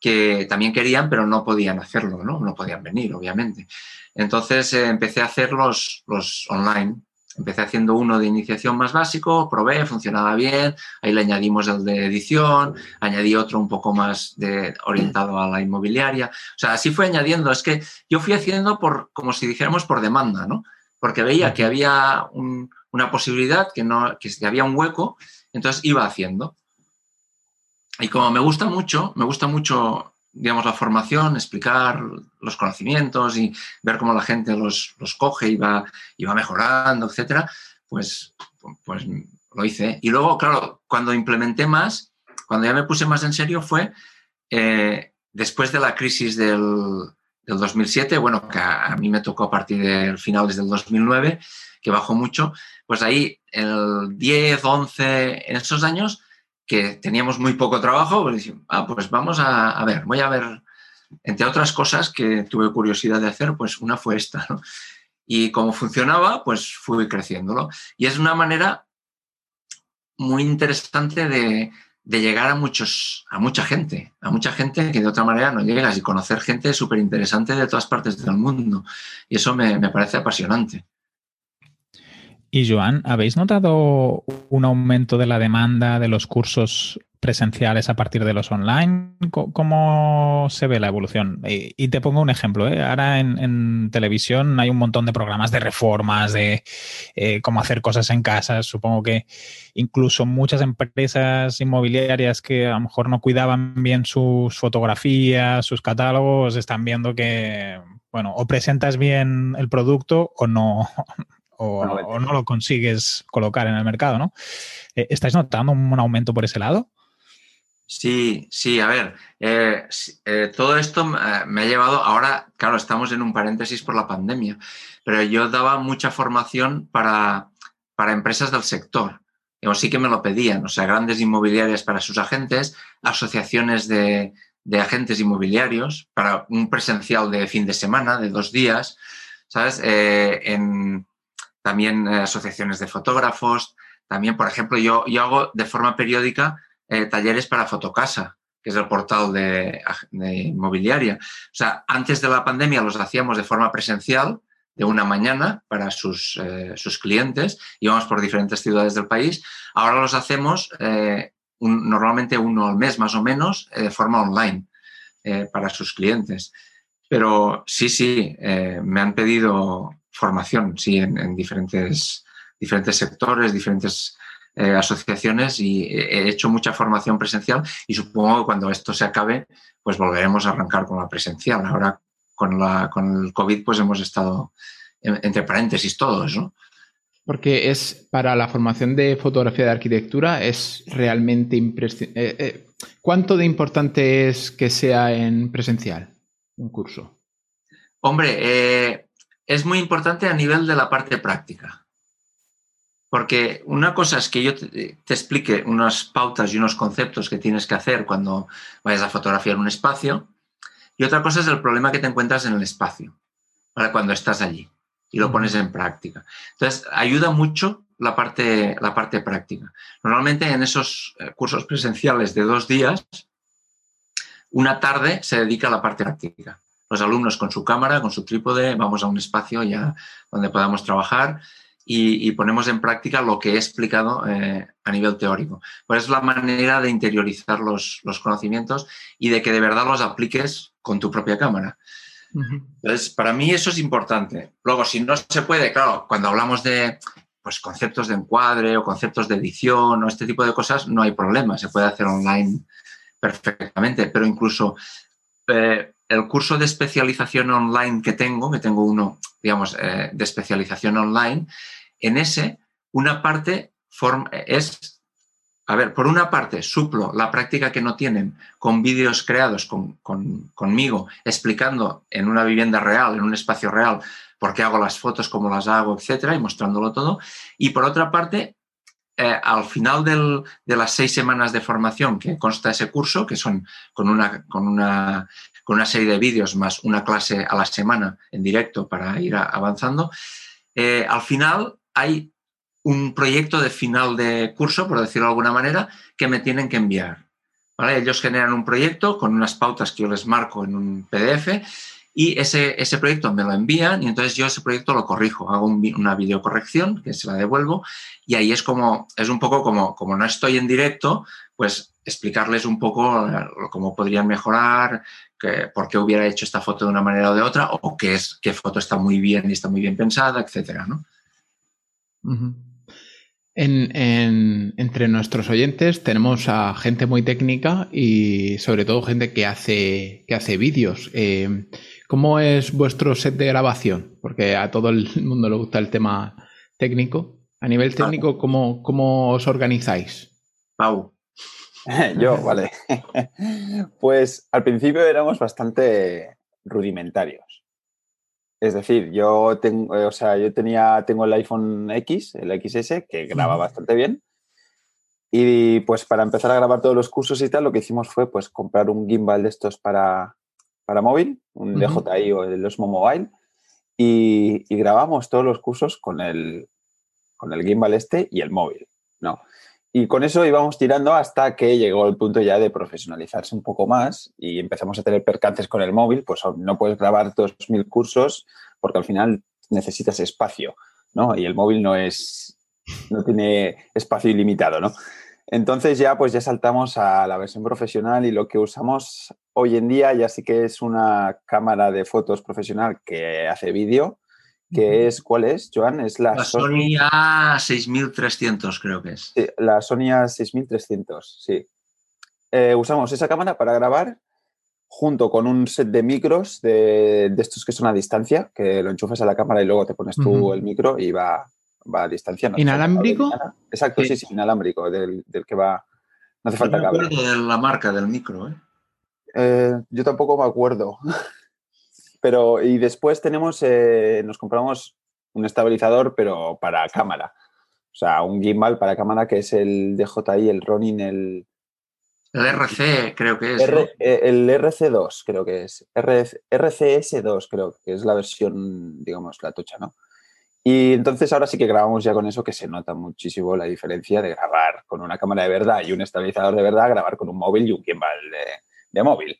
[0.00, 3.68] que también querían, pero no podían hacerlo, no, no podían venir, obviamente.
[4.14, 6.04] Entonces, eh, empecé a hacer los,
[6.48, 6.96] online.
[7.36, 12.06] Empecé haciendo uno de iniciación más básico, probé, funcionaba bien, ahí le añadimos el de
[12.06, 14.36] edición, añadí otro un poco más
[14.86, 16.30] orientado a la inmobiliaria.
[16.32, 17.52] O sea, así fue añadiendo.
[17.52, 20.64] Es que yo fui haciendo por, como si dijéramos, por demanda, ¿no?
[20.98, 25.16] Porque veía que había un, una posibilidad, que, no, que había un hueco,
[25.52, 26.56] entonces iba haciendo.
[27.98, 32.00] Y como me gusta mucho, me gusta mucho, digamos, la formación, explicar
[32.40, 35.84] los conocimientos y ver cómo la gente los, los coge y va,
[36.16, 37.50] y va mejorando, etcétera,
[37.88, 38.34] pues,
[38.84, 39.06] pues
[39.54, 39.98] lo hice.
[40.02, 42.12] Y luego, claro, cuando implementé más,
[42.46, 43.92] cuando ya me puse más en serio fue
[44.50, 46.60] eh, después de la crisis del,
[47.46, 51.38] del 2007, bueno, que a, mí me tocó a partir del finales del 2009,
[51.86, 52.52] que bajó mucho,
[52.84, 56.20] pues ahí el 10, 11, en esos años
[56.66, 60.62] que teníamos muy poco trabajo, pues ah, pues vamos a, ver, voy a ver,
[61.22, 64.60] entre otras cosas que tuve curiosidad de hacer, pues una fue esta, ¿no?
[65.28, 67.68] Y como funcionaba, pues fui creciéndolo.
[67.96, 68.84] Y es una manera
[70.18, 71.70] muy interesante de,
[72.02, 75.96] llegar a, muchos, a mucha gente, a mucha gente que de otra manera no llegas
[75.96, 78.84] y conocer gente súper interesante de todas partes del mundo.
[79.28, 80.84] Y eso me, me parece apasionante.
[82.56, 88.24] Y Joan, ¿habéis notado un aumento de la demanda de los cursos presenciales a partir
[88.24, 89.10] de los online?
[89.30, 91.42] ¿Cómo se ve la evolución?
[91.44, 92.66] Y te pongo un ejemplo.
[92.66, 92.82] ¿eh?
[92.82, 96.64] Ahora en, televisión hay un montón de programas de reformas, de
[97.14, 98.62] eh, cómo hacer cosas en casa.
[98.62, 99.26] Supongo que
[99.74, 106.56] incluso muchas empresas inmobiliarias que a lo mejor no cuidaban bien sus fotografías, sus catálogos,
[106.56, 107.78] están viendo que,
[108.10, 110.88] bueno, o presentas bien el producto o no,
[111.58, 114.32] o, no lo consigues colocar en el mercado, ¿no?
[114.94, 116.90] Eh, ¿Estáis notando un aumento por ese lado?
[117.88, 119.86] Sí, sí, a ver, eh,
[120.24, 124.58] eh, todo esto me ha llevado, ahora, claro, estamos en un paréntesis por la pandemia,
[125.04, 127.50] pero yo daba mucha formación para,
[127.94, 129.20] para empresas del sector.
[129.60, 134.34] Y sí que me lo pedían, o sea, grandes inmobiliarias para sus agentes, asociaciones de,
[134.64, 138.96] de agentes inmobiliarios para un presencial de fin de semana, de dos días,
[139.46, 139.80] ¿sabes?
[139.82, 141.06] en,
[141.66, 143.74] también eh, asociaciones de fotógrafos,
[144.06, 148.76] también, por ejemplo, yo, yo hago de forma periódica eh, talleres para Fotocasa, que es
[148.76, 151.18] el portal de, inmobiliaria.
[151.20, 154.38] O sea, antes de la pandemia los hacíamos de forma presencial,
[154.76, 159.42] de una mañana para sus, eh, sus clientes, íbamos por diferentes ciudades del país.
[159.74, 160.70] Ahora los hacemos
[161.58, 164.66] normalmente uno al mes más o menos de forma online
[165.52, 166.52] para sus clientes.
[167.08, 172.24] Pero sí, sí, me han pedido formación, sí, en, diferentes,
[172.58, 174.16] diferentes sectores, diferentes
[174.54, 179.46] eh, asociaciones y he hecho mucha formación presencial y supongo que cuando esto se acabe,
[179.82, 181.64] pues volveremos a arrancar con la presencial.
[181.66, 182.00] Ahora
[182.34, 184.52] con, la, con el COVID pues hemos estado
[185.00, 186.54] entre paréntesis todos, ¿no?
[187.24, 192.22] Porque es para la formación de fotografía de arquitectura es realmente imprescindible.
[192.22, 192.66] Eh, eh,
[193.00, 196.08] ¿Cuánto de importante es que sea en presencial
[196.56, 197.18] un curso?
[198.00, 199.05] Hombre, eh,
[199.46, 201.84] es muy importante a nivel de la parte práctica.
[203.08, 207.66] Porque una cosa es que yo te, explique unas pautas y unos conceptos que tienes
[207.66, 208.48] que hacer cuando
[208.82, 210.26] vayas a fotografiar un espacio,
[210.96, 213.14] y otra cosa es el problema que te encuentras en el espacio,
[213.74, 214.68] para cuando estás allí
[215.10, 216.24] y lo pones en práctica.
[216.52, 219.72] Entonces, ayuda mucho la parte, la parte práctica.
[220.02, 223.06] Normalmente en esos eh, cursos presenciales de dos días,
[224.50, 228.24] una tarde se dedica a la parte práctica los alumnos con su cámara, con su
[228.24, 229.94] trípode, vamos a un espacio ya
[230.30, 231.40] donde podamos trabajar
[231.88, 235.60] y, ponemos en práctica lo que he explicado eh, a nivel teórico.
[235.86, 238.88] Pues es la manera de interiorizar los, conocimientos
[239.20, 241.78] y de que de verdad los apliques con tu propia cámara.
[242.34, 244.52] Entonces, para mí eso es importante.
[244.64, 246.98] Luego, si no se puede, claro, cuando hablamos de
[247.40, 251.12] pues, conceptos de encuadre o conceptos de edición o este tipo de cosas, no hay
[251.12, 252.64] problema, se puede hacer online
[253.20, 254.74] perfectamente, pero incluso
[255.46, 260.96] eh, el curso de especialización online que tengo, que tengo uno, digamos, eh, de especialización
[260.96, 261.46] online,
[262.00, 262.58] en ese,
[262.92, 263.72] una parte
[264.46, 265.00] es,
[265.66, 269.68] a ver, por una parte, suplo la práctica que no tienen con vídeos creados
[270.54, 274.00] conmigo, explicando en una vivienda real, en un espacio real,
[274.38, 277.18] por qué hago las fotos, cómo las hago, etcétera, y mostrándolo todo.
[277.56, 278.56] Y por otra parte,
[279.16, 283.66] eh, al final de las seis semanas de formación que consta ese curso, que son
[283.94, 285.26] con una, con una
[285.66, 289.34] con una serie de vídeos más una clase a la semana en directo para ir
[289.34, 290.12] avanzando.
[290.76, 292.30] Eh, al final hay
[292.84, 296.76] un proyecto de final de curso, por decirlo de alguna manera, que me tienen que
[296.76, 297.26] enviar.
[297.78, 301.48] Ellos generan un proyecto con unas pautas que yo les marco en un PDF
[302.18, 305.66] y ese, ese proyecto me lo envían y entonces yo ese proyecto lo corrijo, hago
[305.66, 307.84] una videocorrección que se la devuelvo
[308.24, 311.26] y ahí es como, es un poco como, como no estoy en directo,
[311.56, 315.02] pues explicarles un poco eh, cómo podrían mejorar,
[315.38, 318.14] que, por qué hubiera hecho esta foto de una manera o de otra, o qué,
[318.14, 321.04] es, qué foto está muy bien y está muy bien pensada, etcétera, ¿no?
[323.54, 330.34] entre nuestros oyentes tenemos a gente muy técnica y sobre todo gente que hace, que
[330.34, 331.10] hace vídeos.
[331.12, 331.66] Eh,
[332.08, 334.18] ¿Cómo es vuestro set de grabación?
[334.22, 336.36] Porque a todo el mundo le gusta el tema
[336.78, 337.40] técnico.
[337.60, 340.30] A nivel técnico, ¿cómo, cómo os organizáis?
[340.76, 341.14] Pau.
[342.18, 342.70] Yo, vale.
[344.00, 347.64] pues al principio éramos bastante rudimentarios.
[348.60, 353.26] Es decir, yo tengo, o sea, yo tenía, tengo el iPhone X, el XS, que
[353.26, 354.22] graba bastante bien.
[355.30, 358.30] Y pues para empezar a grabar todos los cursos y tal, lo que hicimos fue
[358.30, 360.36] pues comprar un gimbal de estos para,
[360.86, 363.28] para móvil, un DJI o el Osmo Mobile.
[363.98, 366.68] y, grabamos todos los cursos con el,
[367.36, 368.86] con el gimbal este y el móvil,
[369.20, 369.40] ¿no?
[369.92, 373.86] Y con eso íbamos tirando hasta que llegó el punto ya de profesionalizarse un poco
[373.86, 378.46] más y empezamos a tener percances con el móvil, pues no puedes grabar 2.000 cursos
[378.78, 380.76] porque al final necesitas espacio,
[381.14, 381.34] ¿no?
[381.34, 382.58] Y el móvil no es,
[383.10, 384.92] no tiene espacio ilimitado, ¿no?
[385.48, 389.86] Entonces ya pues ya saltamos a la versión profesional y lo que usamos hoy en
[389.86, 394.18] día ya sí que es una cámara de fotos profesional que hace vídeo,
[394.72, 396.00] que es, ¿cuál es, Joan?
[396.00, 399.32] Es la, Sony A6300 creo que es.
[399.34, 401.66] Sí, la Sony A6300, sí.
[402.50, 404.18] Eh, usamos esa cámara para grabar
[404.88, 409.20] junto con un set de micros de, estos que son a distancia, que lo enchufas
[409.20, 411.46] a la cámara y luego te pones tú el micro y va,
[411.92, 412.52] va a distancia.
[412.56, 413.30] ¿Inalámbrico?
[413.70, 415.84] Exacto, sí, sí, inalámbrico, del, que va.
[416.42, 418.54] No hace falta no me acuerdo de la marca del micro, ¿eh?
[419.34, 419.80] ¿eh?
[419.90, 420.98] yo tampoco me acuerdo.
[422.20, 424.96] pero, y después tenemos, eh, nos compramos
[425.32, 427.34] un estabilizador, pero para cámara.
[427.92, 431.46] O sea, un gimbal para cámara que es el DJI, el Ronin, el.
[432.32, 433.62] El RC, creo que es.
[433.98, 435.86] El RC2, creo que es.
[435.94, 439.94] RCS2, creo que es la versión, digamos, la tocha, ¿no?
[440.68, 444.20] Y entonces ahora sí que grabamos ya con eso, que se nota muchísimo la diferencia
[444.20, 447.36] de grabar con una cámara de verdad y un estabilizador de verdad, grabar con un
[447.36, 448.18] móvil y un gimbal
[448.90, 449.38] de, móvil.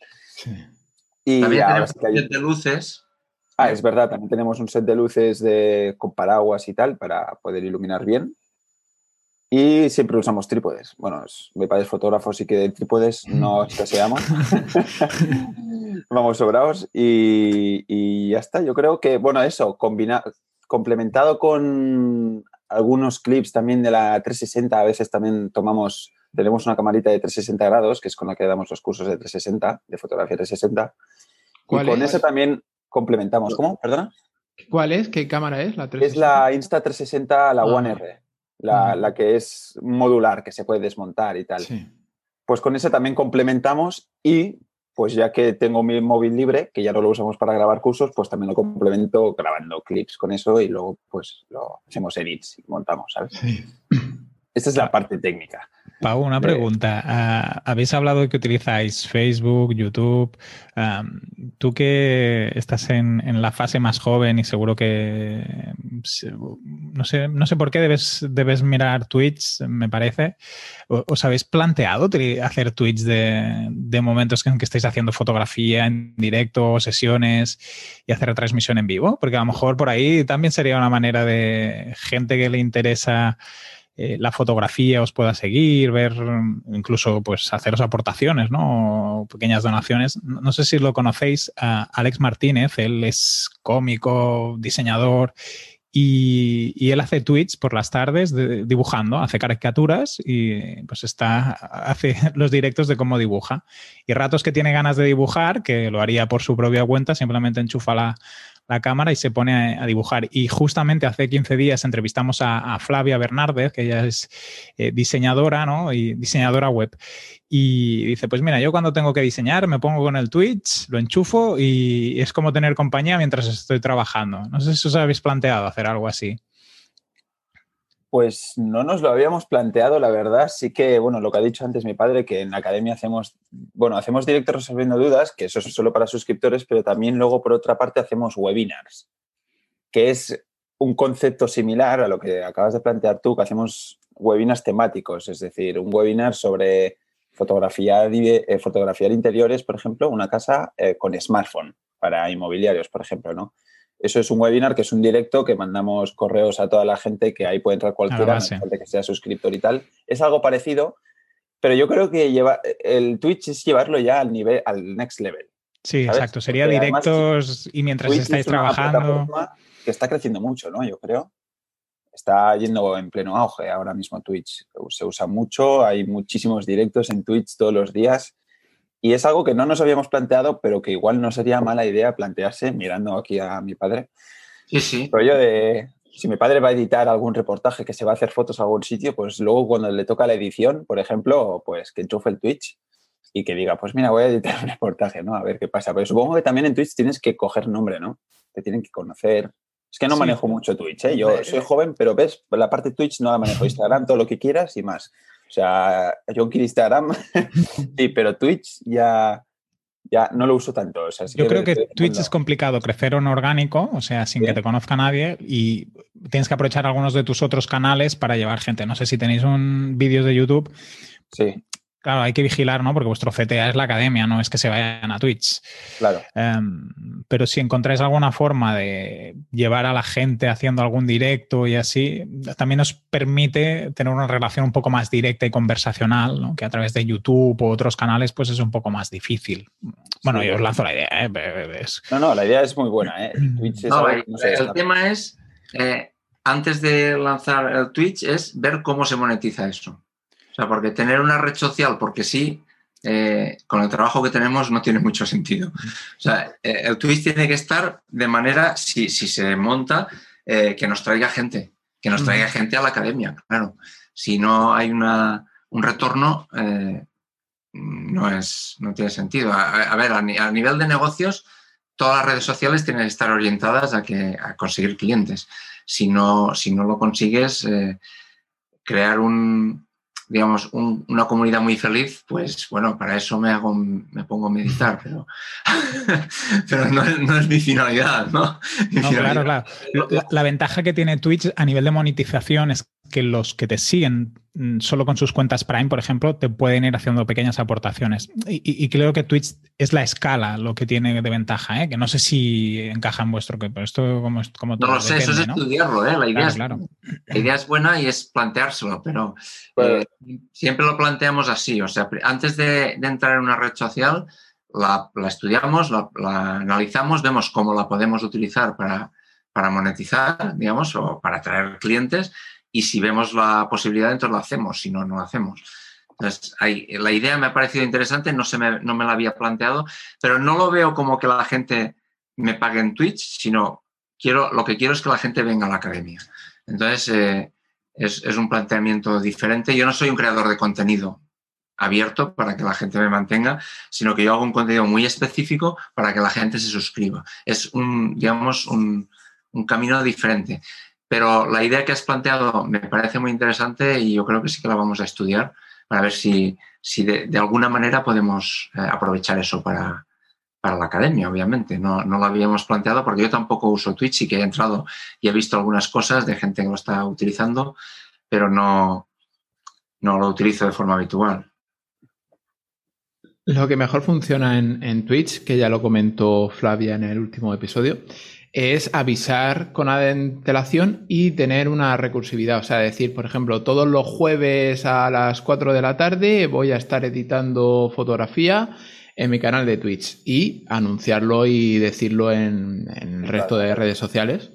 [1.24, 3.04] Y también tenemos un set de luces.
[3.56, 7.36] Ah, es verdad, también tenemos un set de luces de, con paraguas y tal para
[7.42, 8.36] poder iluminar bien.
[9.50, 10.94] Y siempre usamos trípodes.
[10.96, 11.24] Bueno,
[11.56, 14.20] mi padre es fotógrafo, así que de trípodes no escaseamos.
[16.08, 18.62] Vamos sobrados y, y, ya está.
[18.62, 20.22] Yo creo que, bueno, eso, combinar
[20.66, 27.11] complementado con algunos clips también de la 360, a veces también tomamos, tenemos una camarita
[27.11, 30.37] de 360 grados, que es con la que damos los cursos de 360, de fotografía
[30.37, 30.94] 360.
[31.68, 33.55] Y con eso también complementamos.
[33.55, 33.79] ¿Cómo?
[33.81, 34.12] ¿Perdona?
[34.70, 35.09] ¿Cuál es?
[35.09, 35.76] ¿Qué cámara es?
[35.76, 37.66] La Es la Insta360, la ah.
[37.66, 38.20] One R,
[38.59, 41.62] la, la, que es modular, que se puede desmontar y tal.
[42.44, 44.61] Pues con esa también complementamos y
[44.96, 48.12] pues ya que tengo mi móvil libre, que ya no lo usamos para grabar cursos,
[48.16, 52.64] pues también lo complemento grabando clips con eso y luego pues lo hacemos edits y
[52.66, 53.38] montamos, ¿sabes?
[54.54, 55.68] Esta es la parte técnica.
[56.00, 57.02] Pau, una pregunta.
[57.04, 60.37] Ah, habéis hablado de que utilizáis Facebook, YouTube.
[61.56, 65.42] tú que estás en, la fase más joven y seguro que
[66.92, 70.37] no sé, no sé por qué debes, debes mirar Twitch, me parece.
[70.88, 72.11] ¿Os habéis planteado
[72.42, 77.59] hacer Twitch de, de momentos en que estáis haciendo fotografía en directo, sesiones
[78.06, 79.18] y hacer retransmisión en vivo?
[79.18, 83.38] Porque a lo mejor por ahí también sería una manera de gente que le interesa
[83.96, 86.14] eh, la fotografía os pueda seguir, ver,
[86.72, 89.26] incluso pues haceros aportaciones, ¿no?
[89.30, 90.22] pequeñas donaciones.
[90.22, 95.35] No, sé si lo conocéis, Alex Martínez, él es cómico, diseñador
[95.98, 98.35] y, él hace tweets por las tardes
[98.68, 103.64] dibujando, hace caricaturas y pues está, hace los directos de cómo dibuja.
[104.06, 107.61] Y ratos que tiene ganas de dibujar, que lo haría por su propia cuenta, simplemente
[107.61, 108.14] enchufa la,
[108.68, 110.29] la cámara y se pone a, dibujar.
[110.31, 114.29] Y justamente hace 15 días entrevistamos a, Flavia Bernárdez, que ella es
[114.76, 115.92] eh, diseñadora, ¿no?
[115.92, 116.96] Y diseñadora web.
[117.48, 120.98] Y dice, pues mira, yo cuando tengo que diseñar me pongo con el Twitch, lo
[120.98, 124.42] enchufo y es como tener compañía mientras estoy trabajando.
[124.50, 126.38] No sé si os habéis planteado hacer algo así.
[128.16, 130.48] Pues no nos lo habíamos planteado, la verdad.
[130.48, 133.37] Sí que, bueno, lo que ha dicho antes mi padre, que en la academia hacemos,
[133.50, 137.52] bueno, hacemos directos resolviendo dudas, que eso es solo para suscriptores, pero también luego, por
[137.52, 139.11] otra parte, hacemos webinars,
[139.90, 140.46] que es
[140.79, 145.40] un concepto similar a lo que acabas de plantear tú, que hacemos webinars temáticos, es
[145.40, 146.96] decir, un webinar sobre
[147.33, 153.35] fotografía, eh, fotografiar interiores, por ejemplo, una casa eh, con smartphone para inmobiliarios, por ejemplo,
[153.35, 153.52] ¿no?
[153.98, 157.32] Eso es un webinar que es un directo que mandamos correos a toda la gente
[157.32, 159.85] que ahí puede entrar cualquiera, gente que sea suscriptor y tal.
[160.06, 160.96] Es algo parecido,
[161.61, 165.48] pero yo creo que lleva, el Twitch es llevarlo ya al nivel, al next level.
[165.82, 166.40] Sí, exacto.
[166.40, 169.26] Sería directos y mientras estáis trabajando.
[169.85, 170.82] Que está creciendo mucho, ¿no?
[170.87, 171.32] Yo creo.
[172.12, 174.66] Está yendo en pleno auge ahora mismo Twitch.
[174.88, 178.35] Se usa mucho, hay muchísimos directos en Twitch todos los días
[179.01, 182.17] y es algo que no nos habíamos planteado, pero que igual no sería mala idea
[182.17, 184.11] plantearse mirando aquí a mi padre.
[184.67, 185.09] Sí, sí.
[185.13, 188.31] Rollo de, si mi padre va a editar algún reportaje que se va a hacer
[188.31, 192.01] fotos a algún sitio, pues luego cuando le toca la edición, por ejemplo, pues que
[192.01, 192.79] enchufe el Twitch
[193.33, 195.35] y que diga, pues mira, voy a editar un reportaje, ¿no?
[195.35, 195.92] A ver qué pasa.
[195.92, 198.19] Pero supongo que también en Twitch tienes que coger nombre, ¿no?
[198.53, 199.51] Te tienen que conocer.
[199.92, 201.17] Es que no manejo mucho Twitch, ¿eh?
[201.19, 203.65] Yo soy joven, pero ves, la parte de Twitch no la manejo.
[203.65, 205.13] Instagram, todo lo que quieras y más.
[205.49, 207.13] O sea, yo quiero Instagram,
[207.97, 209.42] sí, pero Twitch ya,
[210.11, 211.09] ya no lo uso tanto.
[211.35, 214.97] Yo creo que Twitch es complicado crecer en orgánico, o sea, sin que te conozca
[214.97, 215.88] nadie, y
[216.31, 218.87] tienes que aprovechar algunos de tus otros canales para llevar gente.
[218.87, 220.71] No sé si tenéis un vídeo de YouTube.
[221.33, 221.65] Sí.
[222.01, 222.94] Claro, hay que vigilar, ¿no?
[222.94, 225.61] Porque vuestro CTA es la academia, no es que se vayan a Twitch.
[225.99, 226.23] Claro.
[226.35, 226.90] Em,
[227.27, 232.23] pero si encontráis alguna forma de llevar a la gente haciendo algún directo y así,
[232.57, 236.55] también os permite tener una relación un poco más directa y conversacional, ¿no?
[236.55, 239.69] Que a través de YouTube o otros canales, pues es un poco más difícil.
[240.23, 241.29] Bueno, yo os lanzo la idea, ¿eh?
[242.13, 243.33] No, no, la idea es muy buena, ¿eh?
[243.59, 245.38] Twitch es no, el tema es,
[245.73, 246.13] eh,
[246.44, 250.05] antes de lanzar el Twitch, es ver cómo se monetiza eso.
[250.57, 252.65] Sea, porque tener una red social, porque sí,
[253.02, 255.69] eh, con el trabajo que tenemos no tiene mucho sentido.
[255.69, 260.09] O sea, eh, el Twitch tiene que estar de manera, si, se monta,
[260.46, 263.77] eh, que nos traiga gente, que nos traiga gente a la academia, claro.
[264.15, 266.48] Si no hay una, un retorno,
[267.73, 269.52] no, es, no tiene sentido.
[269.52, 271.44] A, ver, a, nivel de negocios,
[271.96, 275.48] todas las redes sociales tienen que estar orientadas a, que, a conseguir clientes.
[275.85, 277.69] Si no, si no lo consigues,
[278.85, 279.85] crear un,
[280.29, 284.98] digamos, una comunidad muy feliz, pues bueno, para eso me, hago, me pongo a meditar,
[285.02, 285.27] pero,
[286.68, 288.58] pero no, es mi finalidad, ¿no?
[288.90, 289.64] Claro, claro.
[290.31, 294.35] la, ventaja que tiene Twitch a nivel de monetización es que los que te siguen
[294.54, 298.31] mm, solo con sus cuentas Prime, por ejemplo, te pueden ir haciendo pequeñas aportaciones.
[298.46, 301.88] Y, creo que Twitch es la escala lo que tiene de ventaja, ¿eh?
[301.88, 305.33] que no sé si encaja en vuestro pero esto como, como No lo sé, eso
[305.33, 306.17] es estudiarlo, ¿eh?
[306.17, 306.79] la, idea es, la
[307.35, 309.35] idea es buena y es planteárselo, pero
[309.77, 310.04] eh,
[310.52, 314.27] siempre lo planteamos así, o sea, antes de, entrar en una red social,
[314.73, 316.09] la, estudiamos, la,
[316.57, 319.11] analizamos, vemos cómo la podemos utilizar para,
[319.52, 322.33] para monetizar, digamos, o para atraer clientes
[322.77, 325.62] y si vemos la posibilidad, entonces lo hacemos, si no, no lo hacemos.
[326.10, 329.87] Entonces, la idea me ha parecido interesante, no, se me, no me la había planteado,
[330.20, 331.96] pero no lo veo como que la gente
[332.37, 333.83] me pague en Twitch, sino
[334.18, 336.20] quiero, lo que quiero es que la gente venga a la academia.
[336.66, 337.50] Entonces, eh,
[337.94, 339.74] es, es, un planteamiento diferente.
[339.74, 341.22] Yo no soy un creador de contenido
[341.79, 343.58] abierto para que la gente me mantenga,
[343.88, 347.24] sino que yo hago un contenido muy específico para que la gente se suscriba.
[347.46, 349.08] Es un, digamos, un,
[349.56, 350.60] un camino diferente.
[351.09, 354.61] Pero la idea que has planteado me parece muy interesante y yo creo que sí
[354.61, 355.52] que la vamos a estudiar
[355.88, 360.04] para ver si, si de, alguna manera podemos eh, aprovechar eso para,
[360.61, 361.79] para, la academia, obviamente.
[361.79, 364.85] No, no, lo habíamos planteado porque yo tampoco uso Twitch y que he entrado
[365.21, 367.77] y he visto algunas cosas de gente que lo está utilizando,
[368.29, 369.09] pero no,
[370.00, 371.50] no lo utilizo de forma habitual.
[373.44, 377.54] Lo que mejor funciona en, en Twitch, que ya lo comentó Flavia en el último
[377.54, 377.98] episodio,
[378.57, 382.61] es avisar con antelación y tener una recursividad.
[382.61, 386.73] O sea, decir, por ejemplo, todos los jueves a las 4 de la tarde voy
[386.73, 388.79] a estar editando fotografía
[389.15, 394.52] en mi canal de Twitch y anunciarlo y decirlo en, el resto de redes sociales.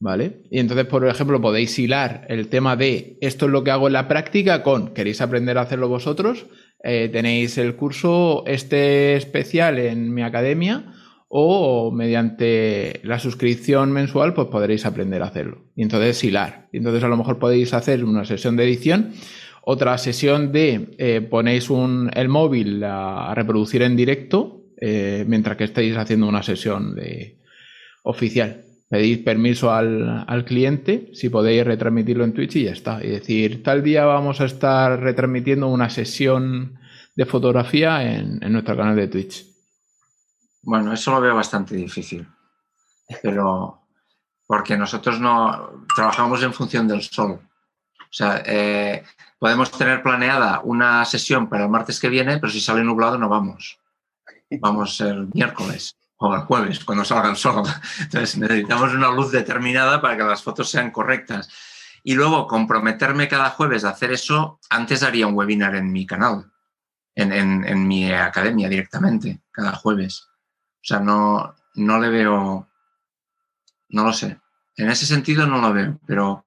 [0.00, 0.40] ¿Vale?
[0.50, 3.92] Y entonces, por ejemplo, podéis hilar el tema de esto es lo que hago en
[3.92, 6.46] la práctica con queréis aprender a hacerlo vosotros.
[6.82, 10.93] Eh, tenéis el curso este especial en mi academia
[11.36, 15.64] o mediante la suscripción mensual pues podréis aprender a hacerlo.
[15.74, 16.68] Y entonces hilar.
[16.70, 19.14] Y entonces a lo mejor podéis hacer una sesión de edición,
[19.62, 25.64] otra sesión de eh, ponéis un, el móvil a, reproducir en directo eh, mientras que
[25.64, 27.40] estáis haciendo una sesión de,
[28.04, 28.66] oficial.
[28.88, 33.04] Pedís permiso al, al, cliente si podéis retransmitirlo en Twitch y ya está.
[33.04, 36.78] Y decir, tal día vamos a estar retransmitiendo una sesión
[37.16, 39.53] de fotografía en nuestro canal de Twitch.
[40.66, 42.26] Bueno, eso lo veo bastante difícil,
[43.22, 43.82] pero
[44.46, 47.40] porque nosotros no trabajamos en función del sol.
[47.98, 49.04] O sea, eh,
[49.38, 53.28] podemos tener planeada una sesión para el martes que viene, pero si sale nublado no
[53.28, 53.78] vamos.
[54.60, 57.62] Vamos el miércoles o el jueves, cuando salga el sol.
[58.00, 61.50] Entonces necesitamos una luz determinada para que las fotos sean correctas.
[62.02, 66.50] Y luego comprometerme cada jueves a hacer eso, antes haría un webinar en mi canal,
[67.14, 70.28] en, en mi academia directamente, cada jueves.
[70.84, 72.68] O sea, no, no le veo,
[73.88, 74.38] no lo sé.
[74.76, 76.44] En ese sentido no lo veo, pero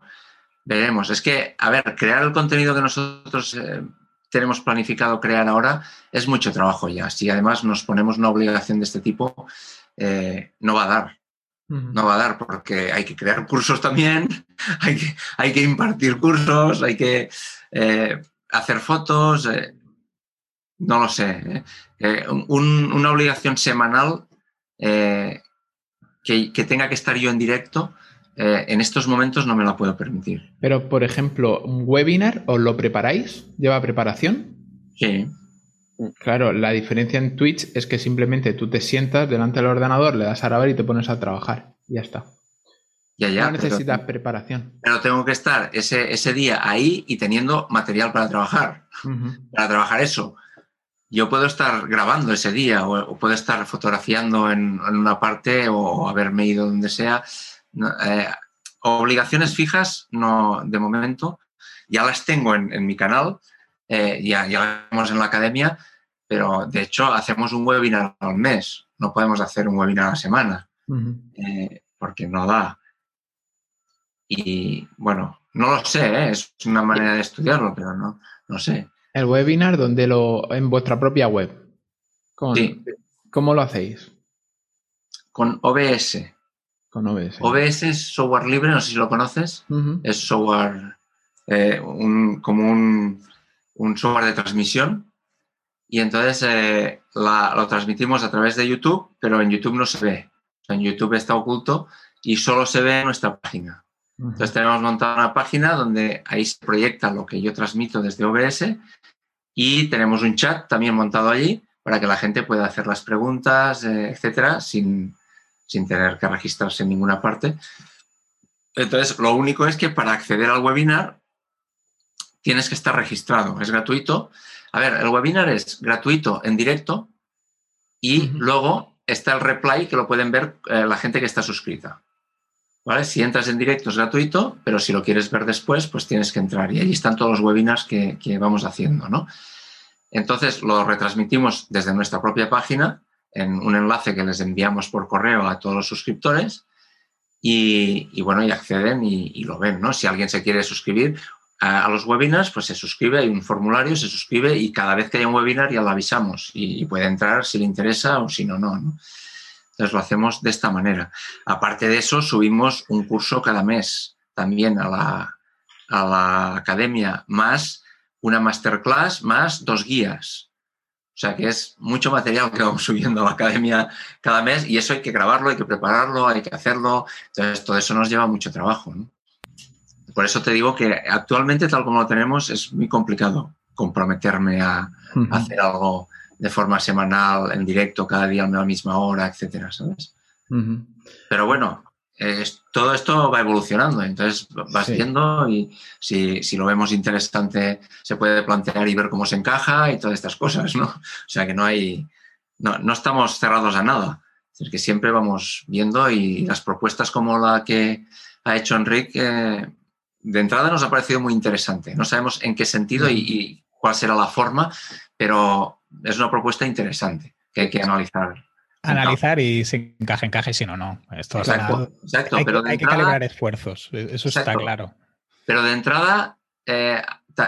[0.64, 1.10] veremos.
[1.10, 3.82] Es que, a ver, crear el contenido que nosotros eh,
[4.30, 5.82] tenemos planificado crear ahora
[6.12, 7.10] es mucho trabajo ya.
[7.10, 9.48] Si además nos ponemos una obligación de este tipo,
[9.96, 11.18] eh, no va a dar.
[11.70, 14.30] No va a dar porque hay que crear cursos también,
[14.82, 17.30] hay que, hay que impartir cursos, hay que
[17.72, 18.22] eh,
[18.52, 19.50] hacer fotos.
[20.78, 21.64] no lo sé.
[22.48, 24.27] una obligación semanal
[24.80, 25.42] eh,
[26.24, 27.94] que, tenga que estar yo en directo,
[28.36, 30.54] eh, en estos momentos no me la puedo permitir.
[30.60, 33.46] Pero, por ejemplo, un webinar, ¿os lo preparáis?
[33.58, 34.56] ¿Lleva preparación?
[34.96, 35.28] Sí.
[36.20, 40.26] Claro, la diferencia en Twitch es que simplemente tú te sientas delante del ordenador, le
[40.26, 41.74] das a grabar y te pones a trabajar.
[41.88, 42.26] Y ya está.
[43.18, 43.46] Ya, ya.
[43.46, 44.74] no necesitas preparación.
[44.84, 48.86] Pero tengo que estar ese, ese, día ahí y teniendo material para trabajar.
[49.52, 50.36] Para trabajar eso.
[51.10, 56.46] Yo puedo estar grabando ese día o, puedo estar fotografiando en, una parte o haberme
[56.46, 57.24] ido donde sea.
[58.06, 58.28] Eh,
[58.82, 61.40] obligaciones fijas, no de momento.
[61.88, 63.40] Ya las tengo en, mi canal,
[63.88, 65.78] eh, ya, ya las vemos en la academia,
[66.28, 68.86] pero de hecho hacemos un webinar al mes.
[68.98, 70.70] No podemos hacer un webinar a la semana
[71.36, 72.80] eh, porque no da.
[74.28, 76.32] Y bueno, no lo sé, ¿eh?
[76.32, 78.90] es una manera de estudiarlo, pero no, no sé.
[79.18, 81.50] El webinar donde lo en vuestra propia web.
[82.54, 82.84] sí.
[83.32, 84.12] ¿Cómo lo hacéis?
[85.32, 86.24] Con OBS.
[86.88, 87.40] Con OBS.
[87.42, 89.66] OBS es software libre, no sé si lo conoces.
[90.04, 90.98] Es software
[91.48, 91.82] eh,
[92.44, 93.24] como un,
[93.74, 95.12] un, software de transmisión.
[95.88, 100.30] Y entonces eh, lo transmitimos a través de YouTube, pero en YouTube no se ve.
[100.70, 101.88] en YouTube está oculto
[102.22, 103.84] y solo se ve en nuestra página.
[104.20, 108.76] Entonces tenemos montada una página donde ahí se proyecta lo que yo transmito desde OBS
[109.54, 113.84] y tenemos un chat también montado allí para que la gente pueda hacer las preguntas,
[113.84, 115.16] eh, etcétera, sin,
[115.66, 117.58] sin tener que registrarse en ninguna parte.
[118.76, 121.20] Entonces, lo único es que para acceder al webinar
[122.42, 124.32] tienes que estar registrado, es gratuito.
[124.72, 127.10] A ver, el webinar es gratuito en directo
[128.00, 132.04] y luego está el replay que lo pueden ver eh, la gente que está suscrita.
[133.04, 136.40] Si entras en directo es gratuito, pero si lo quieres ver después, pues tienes que
[136.40, 136.72] entrar.
[136.72, 139.28] Y allí están todos los webinars que, vamos haciendo, ¿no?
[140.10, 143.02] Entonces lo retransmitimos desde nuestra propia página
[143.34, 146.66] en un enlace que les enviamos por correo a todos los suscriptores
[147.42, 149.92] y, bueno, y acceden y, lo ven, ¿no?
[149.92, 151.20] Si alguien se quiere suscribir
[151.60, 155.18] a, los webinars, pues se suscribe, hay un formulario, se suscribe y cada vez que
[155.18, 158.58] haya un webinar ya lo avisamos y, puede entrar si le interesa o si no.
[158.58, 158.98] ¿no?
[159.78, 161.12] Entonces lo hacemos de esta manera.
[161.46, 165.38] Aparte de eso, subimos un curso cada mes también a la,
[165.90, 167.84] a la academia, más
[168.20, 170.50] una masterclass, más dos guías.
[171.10, 174.80] O sea que es mucho material que vamos subiendo a la academia cada mes y
[174.80, 177.06] eso hay que grabarlo, hay que prepararlo, hay que hacerlo.
[177.28, 178.96] Entonces todo eso nos lleva mucho trabajo.
[180.16, 184.80] Por eso te digo que actualmente, tal como lo tenemos, es muy complicado comprometerme a,
[184.80, 189.72] a hacer algo de forma semanal, en directo, cada día a la misma hora, etcétera,
[189.72, 190.14] ¿sabes?
[191.30, 191.84] Pero bueno,
[192.72, 198.88] todo esto va evolucionando, entonces vas viendo y si, lo vemos interesante se puede plantear
[198.88, 200.86] y ver cómo se encaja y todas estas cosas, ¿no?
[200.86, 202.08] O sea que no hay,
[202.60, 204.24] no, estamos cerrados a nada,
[204.60, 208.06] es que siempre vamos viendo y las propuestas como la que
[208.44, 209.68] ha hecho Enrique,
[210.20, 214.16] de entrada nos ha parecido muy interesante, no sabemos en qué sentido y cuál será
[214.16, 214.72] la forma,
[215.16, 218.36] pero es una propuesta interesante que hay que analizar.
[218.84, 221.02] Analizar y si encaje, encaje, si no, no.
[221.12, 224.94] Esto exacto, exacto hay, pero hay que calibrar esfuerzos, e-, eso está claro.
[225.46, 227.02] Pero de entrada, eh,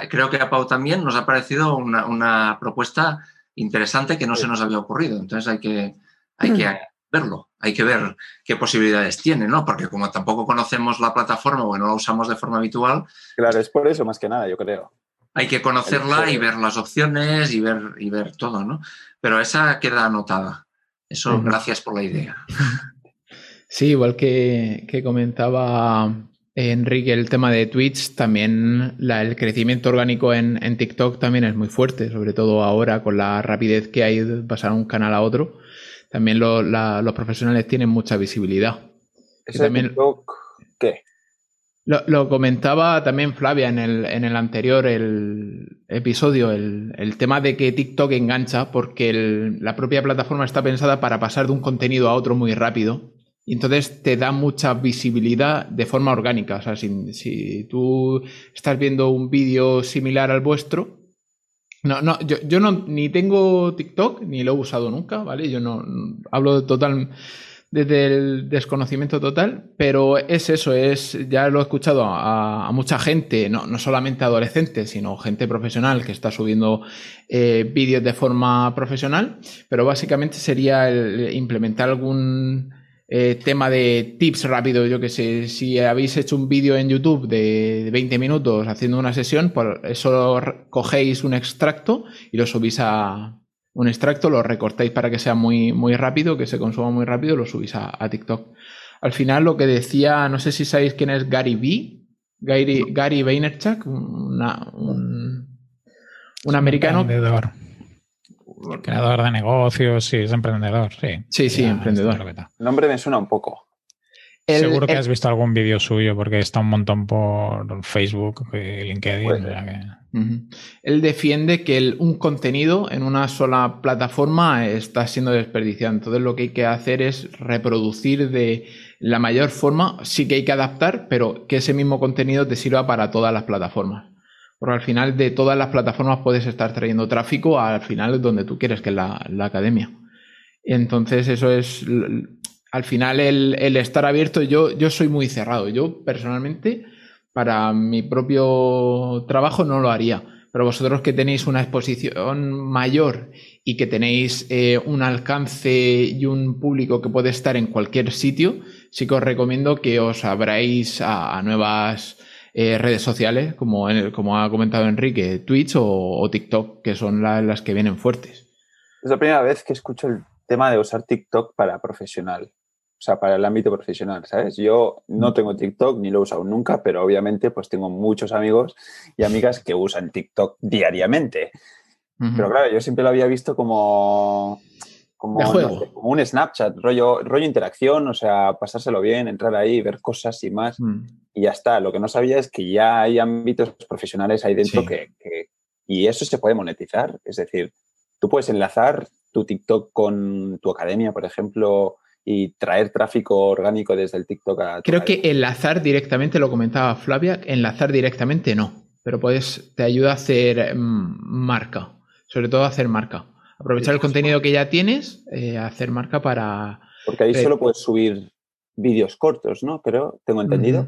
[0.10, 3.20] creo que a Pau también nos ha parecido una, propuesta
[3.56, 5.20] interesante que no se nos había ocurrido.
[5.20, 5.96] Entonces hay que,
[6.38, 6.80] hay que
[7.12, 9.66] verlo, hay que ver qué posibilidades tiene, ¿no?
[9.66, 13.06] Porque como tampoco conocemos la plataforma o no la usamos de forma habitual.
[13.36, 14.94] Claro, es por eso más que nada, yo creo
[15.34, 18.82] hay que conocerla y ver las opciones y ver, y ver todo, ¿no?
[19.22, 20.68] Pero esa queda anotada.
[21.08, 22.36] Eso, gracias por la idea.
[23.72, 26.12] Sí, igual que, comentaba
[26.56, 32.10] Enrique, el tema de Twitch, también el crecimiento orgánico en, TikTok también es muy fuerte,
[32.10, 35.60] sobre todo ahora con la rapidez que hay de pasar un canal a otro.
[36.10, 38.80] También los profesionales tienen mucha visibilidad.
[39.46, 40.32] TikTok
[40.80, 41.04] qué?
[42.06, 47.72] Lo, comentaba también Flavia en el, en el anterior el episodio, el, tema de que
[47.72, 49.12] TikTok engancha porque
[49.60, 53.54] la propia plataforma está pensada para pasar de un contenido a otro muy rápido y
[53.54, 56.58] entonces te da mucha visibilidad de forma orgánica.
[56.58, 58.22] O sea, si, si tú
[58.54, 61.00] estás viendo un vídeo similar al vuestro,
[61.82, 65.50] no, no, yo, yo no ni tengo TikTok ni lo he usado nunca, ¿vale?
[65.50, 67.10] Yo no, no hablo total
[67.72, 73.50] desde el desconocimiento total, pero es eso, es, ya lo he escuchado a, mucha gente,
[73.50, 76.82] no, no, solamente adolescentes, sino gente profesional que está subiendo
[77.28, 79.40] eh, vídeos de forma profesional,
[79.70, 82.72] pero básicamente sería el implementar algún
[83.08, 87.28] eh, tema de tips rápido, yo que sé, si habéis hecho un vídeo en YouTube
[87.28, 93.39] de 20 minutos haciendo una sesión, por eso cogéis un extracto y lo subís a,
[93.74, 97.36] un extracto, lo recortáis para que sea muy, muy rápido, que se consuma muy rápido,
[97.36, 98.54] lo subís a, TikTok.
[99.02, 102.00] Al final, lo que decía, no sé si sabéis quién es Gary V,
[102.40, 105.48] Gary, Gary Vaynerchuk, un,
[106.46, 107.06] un americano.
[108.84, 111.24] Creador de negocios, sí, es emprendedor, sí.
[111.30, 112.20] Sí, sí, emprendedor.
[112.28, 113.70] El nombre me suena un poco.
[114.58, 118.48] Seguro que has visto algún vídeo suyo porque está un montón por Facebook
[120.82, 125.94] Él defiende que un contenido en una sola plataforma está siendo desperdiciado.
[125.94, 128.68] Entonces lo que hay que hacer es reproducir de
[129.00, 130.00] la mayor forma.
[130.04, 133.44] Sí que hay que adaptar, pero que ese mismo contenido te sirva para todas las
[133.44, 134.10] plataformas.
[134.58, 138.58] Porque al final de todas las plataformas puedes estar trayendo tráfico al final donde tú
[138.58, 139.92] quieres, que es la, academia.
[140.64, 141.86] Entonces eso es
[142.72, 145.70] al final el, estar abierto, yo, yo soy muy cerrado.
[145.70, 146.86] Yo personalmente,
[147.34, 150.24] para mi propio trabajo no lo haría.
[150.52, 153.32] Pero vosotros que tenéis una exposición mayor
[153.64, 158.62] y que tenéis eh, un alcance y un público que puede estar en cualquier sitio,
[158.90, 162.18] sí que os recomiendo que os abráis a, nuevas
[162.56, 167.76] eh, redes sociales, como, como ha comentado Enrique, Twitch o, TikTok, que son las que
[167.76, 168.48] vienen fuertes.
[169.04, 172.52] Es la primera vez que escucho el tema de usar TikTok para profesional
[173.00, 174.58] o sea, para el ámbito profesional, ¿sabes?
[174.58, 175.34] Yo no mm.
[175.34, 178.76] tengo TikTok ni lo he usado nunca, pero obviamente pues tengo muchos amigos
[179.16, 181.52] y amigas que usan TikTok diariamente.
[182.36, 184.62] Pero claro, yo siempre lo había visto como,
[185.16, 185.40] como,
[185.96, 190.82] un Snapchat, rollo, rollo interacción, o sea, pasárselo bien, entrar ahí, ver cosas y más.
[190.82, 191.06] Mm.
[191.34, 191.80] Y ya está.
[191.80, 195.46] Lo que no sabía es que ya hay ámbitos profesionales ahí dentro que, que...
[195.88, 197.18] Y eso se puede monetizar.
[197.24, 197.72] Es decir,
[198.20, 204.18] tú puedes enlazar tu TikTok con tu academia, por ejemplo, y traer tráfico orgánico desde
[204.18, 204.82] el TikTok a...
[204.82, 208.72] Creo que enlazar directamente, lo comentaba Flavia, enlazar directamente no,
[209.04, 211.94] pero puedes, te ayuda a hacer mm, marca,
[212.28, 213.26] sobre todo a hacer marca.
[213.58, 216.80] Aprovechar el contenido que ya tienes, eh, hacer marca para...
[217.06, 218.32] Porque ahí solo puedes subir
[218.76, 219.82] vídeos cortos, ¿no?
[219.84, 220.88] Pero, tengo entendido.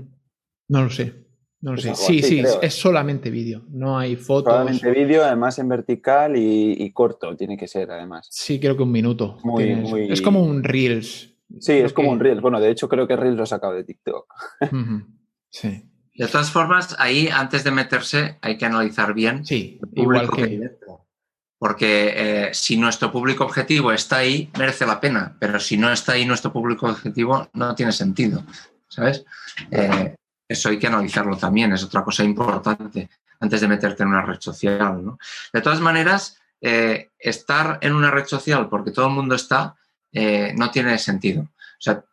[0.67, 1.13] No lo sé.
[1.61, 1.93] No lo sé.
[1.95, 3.61] Sí, sí, es solamente vídeo.
[3.69, 4.51] No hay fotos.
[4.51, 8.27] Solamente vídeo, además en vertical y, corto, tiene que ser, además.
[8.31, 9.37] Sí, creo que un minuto.
[10.09, 11.35] Es como un Reels.
[11.59, 12.41] Sí, es como un Reels.
[12.41, 14.25] Bueno, de hecho, creo que Reels lo ha sacado de TikTok.
[15.53, 15.83] Sí.
[16.15, 20.71] De todas formas, ahí antes de meterse hay que analizar bien sí, igual que...
[21.57, 26.13] Porque eh, si nuestro público objetivo está ahí, merece la pena, pero si no está
[26.13, 28.43] ahí nuestro público objetivo, no tiene sentido,
[28.87, 29.25] ¿sabes?
[29.69, 30.15] Eh,
[30.51, 34.39] eso hay que analizarlo también, es otra cosa importante antes de meterte en una red
[34.39, 35.15] social.
[35.51, 39.75] De todas maneras, eh, estar en una red social porque todo el mundo está
[40.11, 41.43] eh, no tiene sentido.
[41.43, 42.03] O sea,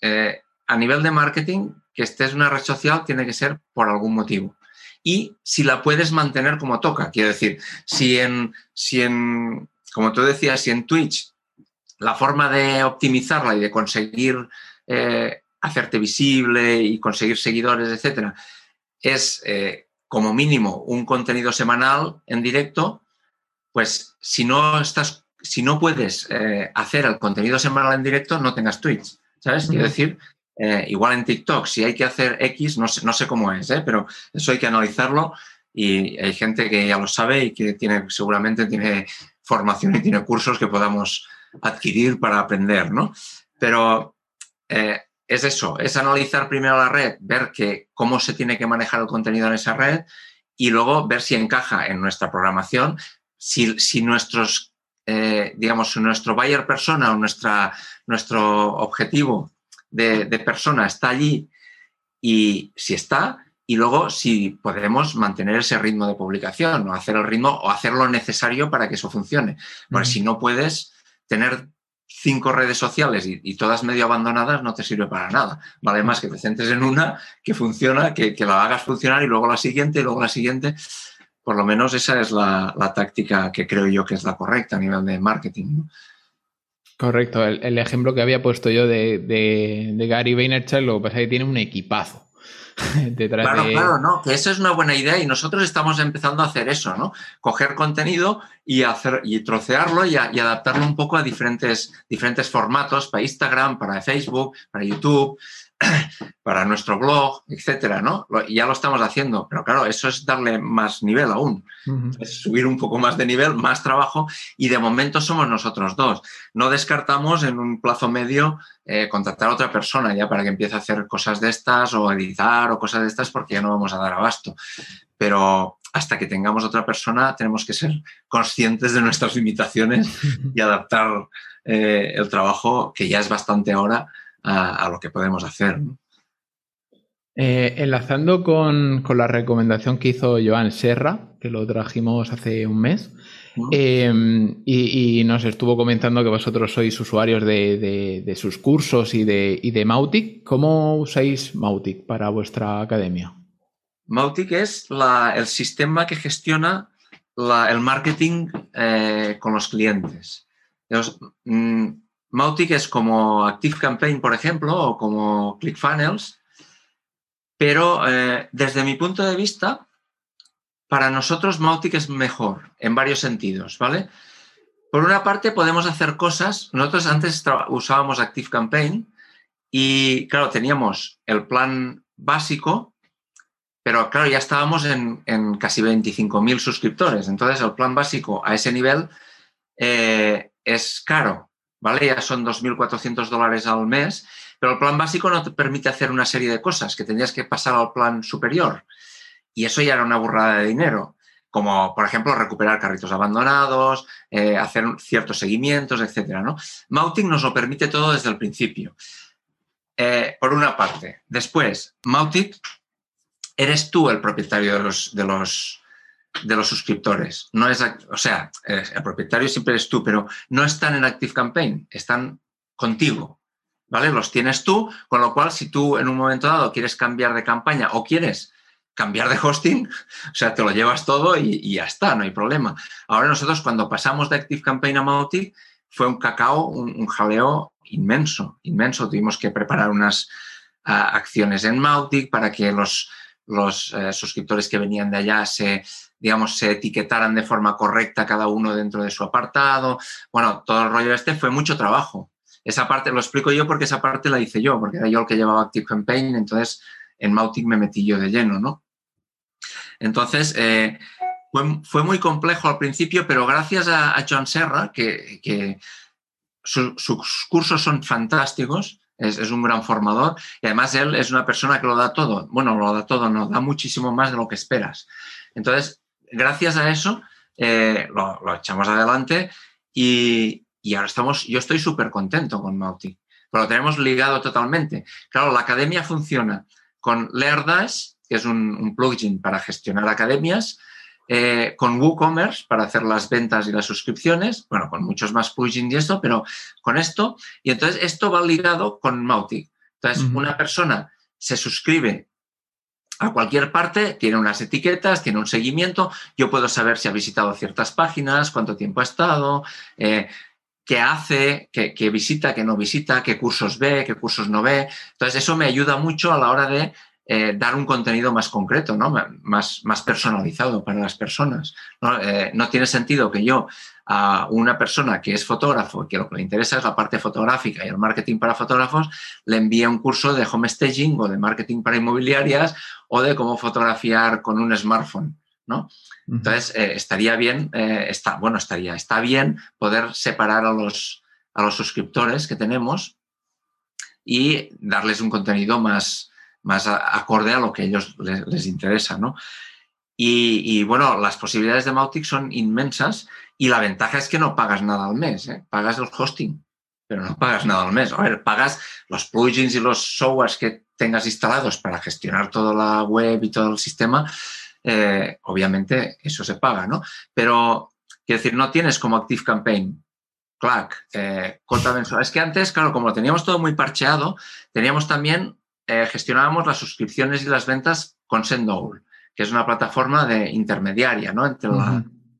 [0.00, 3.88] eh, a nivel de marketing, que estés en una red social tiene que ser por
[3.88, 4.56] algún motivo.
[5.02, 10.22] Y si la puedes mantener como toca, quiero decir, si en, si en como tú
[10.22, 11.32] decías, si en Twitch
[11.98, 14.48] la forma de optimizarla y de conseguir
[15.64, 18.34] hacerte visible y conseguir seguidores, etcétera,
[19.00, 23.02] es eh, como mínimo un contenido semanal en directo,
[23.72, 28.52] pues si no estás, si no puedes eh, hacer el contenido semanal en directo, no
[28.52, 29.20] tengas tweets.
[29.40, 29.66] ¿Sabes?
[29.66, 30.18] Quiero decir,
[30.56, 33.68] eh, igual en TikTok, si hay que hacer X, no sé, no sé cómo es,
[33.86, 35.32] pero eso hay que analizarlo
[35.72, 39.06] y hay gente que ya lo sabe y que tiene, seguramente tiene
[39.42, 41.26] formación y tiene cursos que podamos
[41.62, 43.14] adquirir para aprender, ¿no?
[43.58, 44.14] Pero
[45.26, 49.06] es eso, es analizar primero la red, ver que, cómo se tiene que manejar el
[49.06, 50.04] contenido en esa red
[50.56, 52.98] y luego ver si encaja en nuestra programación,
[53.36, 54.72] si, si nuestros,
[55.06, 57.72] eh, digamos, nuestro buyer persona o nuestra,
[58.06, 59.50] nuestro objetivo
[59.90, 61.48] de, persona está allí
[62.20, 67.24] y si está, y luego si podemos mantener ese ritmo de publicación o hacer el
[67.24, 69.56] ritmo o hacer lo necesario para que eso funcione.
[69.88, 70.92] Porque si no puedes
[71.26, 71.68] tener
[72.16, 75.60] cinco redes sociales y, todas medio abandonadas no te sirve para nada.
[75.82, 79.48] Vale más que te centres en una que funciona, que, la hagas funcionar y luego
[79.48, 80.74] la siguiente y luego la siguiente.
[81.42, 84.78] Por lo menos esa es la, táctica que creo yo que es la correcta a
[84.78, 85.82] nivel de marketing.
[86.96, 87.44] Correcto.
[87.44, 91.30] El, ejemplo que había puesto yo de, de Gary Vaynerchuk, lo que pasa es que
[91.30, 92.23] tiene un equipazo.
[93.16, 96.68] claro, claro, no, que esa es una buena idea y nosotros estamos empezando a hacer
[96.68, 97.12] eso, ¿no?
[97.40, 103.22] Coger contenido y hacer y trocearlo y, adaptarlo un poco a diferentes, diferentes formatos para
[103.22, 105.38] Instagram, para Facebook, para YouTube,
[106.42, 108.26] para nuestro blog, etcétera, ¿no?
[108.48, 111.64] ya lo estamos haciendo, pero claro, eso es darle más nivel aún,
[112.18, 114.26] es subir un poco más de nivel, más trabajo
[114.56, 116.22] y de momento somos nosotros dos.
[116.52, 120.74] No descartamos en un plazo medio eh, contactar a otra persona ya para que empiece
[120.74, 123.92] a hacer cosas de estas o editar o cosas de estas porque ya no vamos
[123.92, 124.54] a dar abasto.
[125.16, 130.08] Pero hasta que tengamos otra persona tenemos que ser conscientes de nuestras limitaciones
[130.54, 131.28] y adaptar
[131.64, 134.08] eh, el trabajo, que ya es bastante ahora,
[134.44, 135.80] a, lo que podemos hacer.
[137.36, 143.12] Eh, enlazando con, la recomendación que hizo Joan Serra, que lo trajimos hace un mes,
[143.72, 149.70] em, y, nos estuvo comentando que vosotros sois usuarios de, sus cursos y de, y
[149.72, 150.44] de Mautic.
[150.44, 153.34] ¿Cómo usáis Mautic para vuestra academia?
[154.06, 154.86] Mautic es
[155.34, 156.90] el sistema que gestiona
[157.36, 160.46] el marketing eh, con los clientes.
[161.44, 161.88] Mm,
[162.34, 166.40] Mautic es como ActiveCampaign, por ejemplo, o como ClickFunnels,
[167.56, 169.86] pero eh, desde mi punto de vista,
[170.88, 174.08] para nosotros Mautic es mejor en varios sentidos, ¿vale?
[174.90, 179.14] Por una parte podemos hacer cosas, nosotros antes usábamos ActiveCampaign
[179.70, 182.96] y claro, teníamos el plan básico,
[183.84, 185.22] pero claro, ya estábamos en,
[185.58, 189.08] casi 25.000 suscriptores, entonces el plan básico a ese nivel
[189.76, 191.50] eh, es caro,
[191.84, 192.06] ¿vale?
[192.06, 194.26] Ya son 2.400 dólares al mes
[194.64, 197.44] pero el plan básico no te permite hacer una serie de cosas que tendrías que
[197.44, 198.86] pasar al plan superior.
[199.52, 201.16] Y eso ya era una burrada de dinero,
[201.50, 206.38] como por ejemplo recuperar carritos abandonados, eh, hacer ciertos seguimientos, etc.
[206.42, 206.56] ¿no?
[206.88, 208.96] Mautic nos lo permite todo desde el principio.
[209.98, 211.22] Eh, por una parte.
[211.28, 212.56] Después, Mautic,
[213.58, 214.74] eres tú el propietario
[215.12, 215.82] de los,
[216.42, 217.48] de los suscriptores.
[217.52, 221.86] No es, o sea, el propietario siempre eres tú, pero no están en Active Campaign,
[221.90, 222.40] están
[222.76, 223.40] contigo.
[223.88, 224.10] ¿vale?
[224.10, 227.44] Los tienes tú, con lo cual si tú en un momento dado quieres cambiar de
[227.44, 228.52] campaña o quieres
[228.94, 229.86] cambiar de hosting,
[230.32, 232.74] o sea, te lo llevas todo y, ya está, no hay problema.
[233.08, 235.54] Ahora nosotros cuando pasamos de Active Campaign a Mautic
[235.90, 239.08] fue un cacao, un, jaleo inmenso, inmenso.
[239.08, 240.28] Tuvimos que preparar unas
[240.84, 243.10] ah, acciones en Mautic para que los,
[243.46, 245.84] los eh, suscriptores que venían de allá se,
[246.24, 249.98] digamos, se etiquetaran de forma correcta cada uno dentro de su apartado.
[250.32, 252.30] Bueno, todo el rollo este fue mucho trabajo.
[252.64, 255.26] Esa parte lo explico yo porque esa parte la hice yo, porque era yo el
[255.26, 256.80] que llevaba Active Campaign, entonces
[257.18, 258.82] en Mautic me metí yo de lleno, ¿no?
[259.98, 260.98] Entonces, eh,
[261.82, 265.78] fue, muy complejo al principio, pero gracias a, John Serra, que,
[266.62, 271.86] sus cursos son fantásticos, es, un gran formador y además él es una persona que
[271.86, 272.48] lo da todo.
[272.50, 275.06] Bueno, lo da todo, no, da muchísimo más de lo que esperas.
[275.54, 276.00] Entonces,
[276.34, 277.22] gracias a eso,
[277.56, 279.50] eh, lo, lo, echamos adelante
[279.92, 283.18] y, y ahora estamos, yo estoy súper contento con Mautic,
[283.50, 285.04] pero lo tenemos ligado totalmente.
[285.30, 286.66] Claro, la academia funciona
[287.00, 290.78] con LearnDash, que es un, plugin para gestionar academias,
[291.28, 295.92] eh, con WooCommerce para hacer las ventas y las suscripciones, bueno, con muchos más plugins
[295.92, 296.44] y esto, pero
[296.82, 299.70] con esto, y entonces esto va ligado con Mautic.
[300.02, 302.28] Entonces, una persona se suscribe
[303.18, 307.54] a cualquier parte, tiene unas etiquetas, tiene un seguimiento, yo puedo saber si ha visitado
[307.54, 309.64] ciertas páginas, cuánto tiempo ha estado,
[309.96, 310.28] eh,
[310.84, 314.88] qué hace, qué, visita, qué no visita, qué cursos ve, qué cursos no ve.
[315.12, 316.92] Entonces, eso me ayuda mucho a la hora de
[317.26, 319.14] eh, dar un contenido más concreto, ¿no?
[319.42, 321.74] más, más personalizado para las personas.
[322.22, 322.68] Eh, ¿no?
[322.68, 323.66] tiene sentido que yo
[324.06, 327.18] a una persona que es fotógrafo y que lo que le interesa es la parte
[327.18, 329.08] fotográfica y el marketing para fotógrafos,
[329.46, 332.74] le envíe un curso de home staging o de marketing para inmobiliarias
[333.08, 335.38] o de cómo fotografiar con un smartphone.
[335.66, 335.88] ¿no?
[336.26, 341.22] Entonces, eh, estaría bien, eh, está, bueno, estaría, está bien poder separar a los,
[341.54, 343.16] a los suscriptores que tenemos
[344.24, 346.30] y darles un contenido más,
[346.62, 349.34] más acorde a lo que a ellos les, interesa, ¿no?
[350.16, 353.26] Y, bueno, las posibilidades de Mautic son inmensas
[353.56, 355.64] y la ventaja es que no pagas nada al mes, ¿eh?
[355.70, 356.64] pagas el hosting,
[357.06, 358.12] pero no pagas nada al mes.
[358.12, 363.02] A ver, pagas los plugins y los softwares que tengas instalados para gestionar toda la
[363.02, 364.30] web y todo el sistema,
[364.82, 367.02] eh, obviamente eso se paga, ¿no?
[367.32, 367.92] Pero,
[368.26, 370.04] quiero decir, no tienes como Active Campaign,
[370.58, 371.60] CLAC, eh,
[371.94, 372.22] mensual.
[372.22, 374.36] Es que antes, claro, como teníamos todo muy parcheado,
[374.72, 380.26] teníamos también, eh, gestionábamos las suscripciones y las ventas con Sendowl, que es una plataforma
[380.26, 381.46] de intermediaria, ¿no?
[381.46, 381.70] Entre,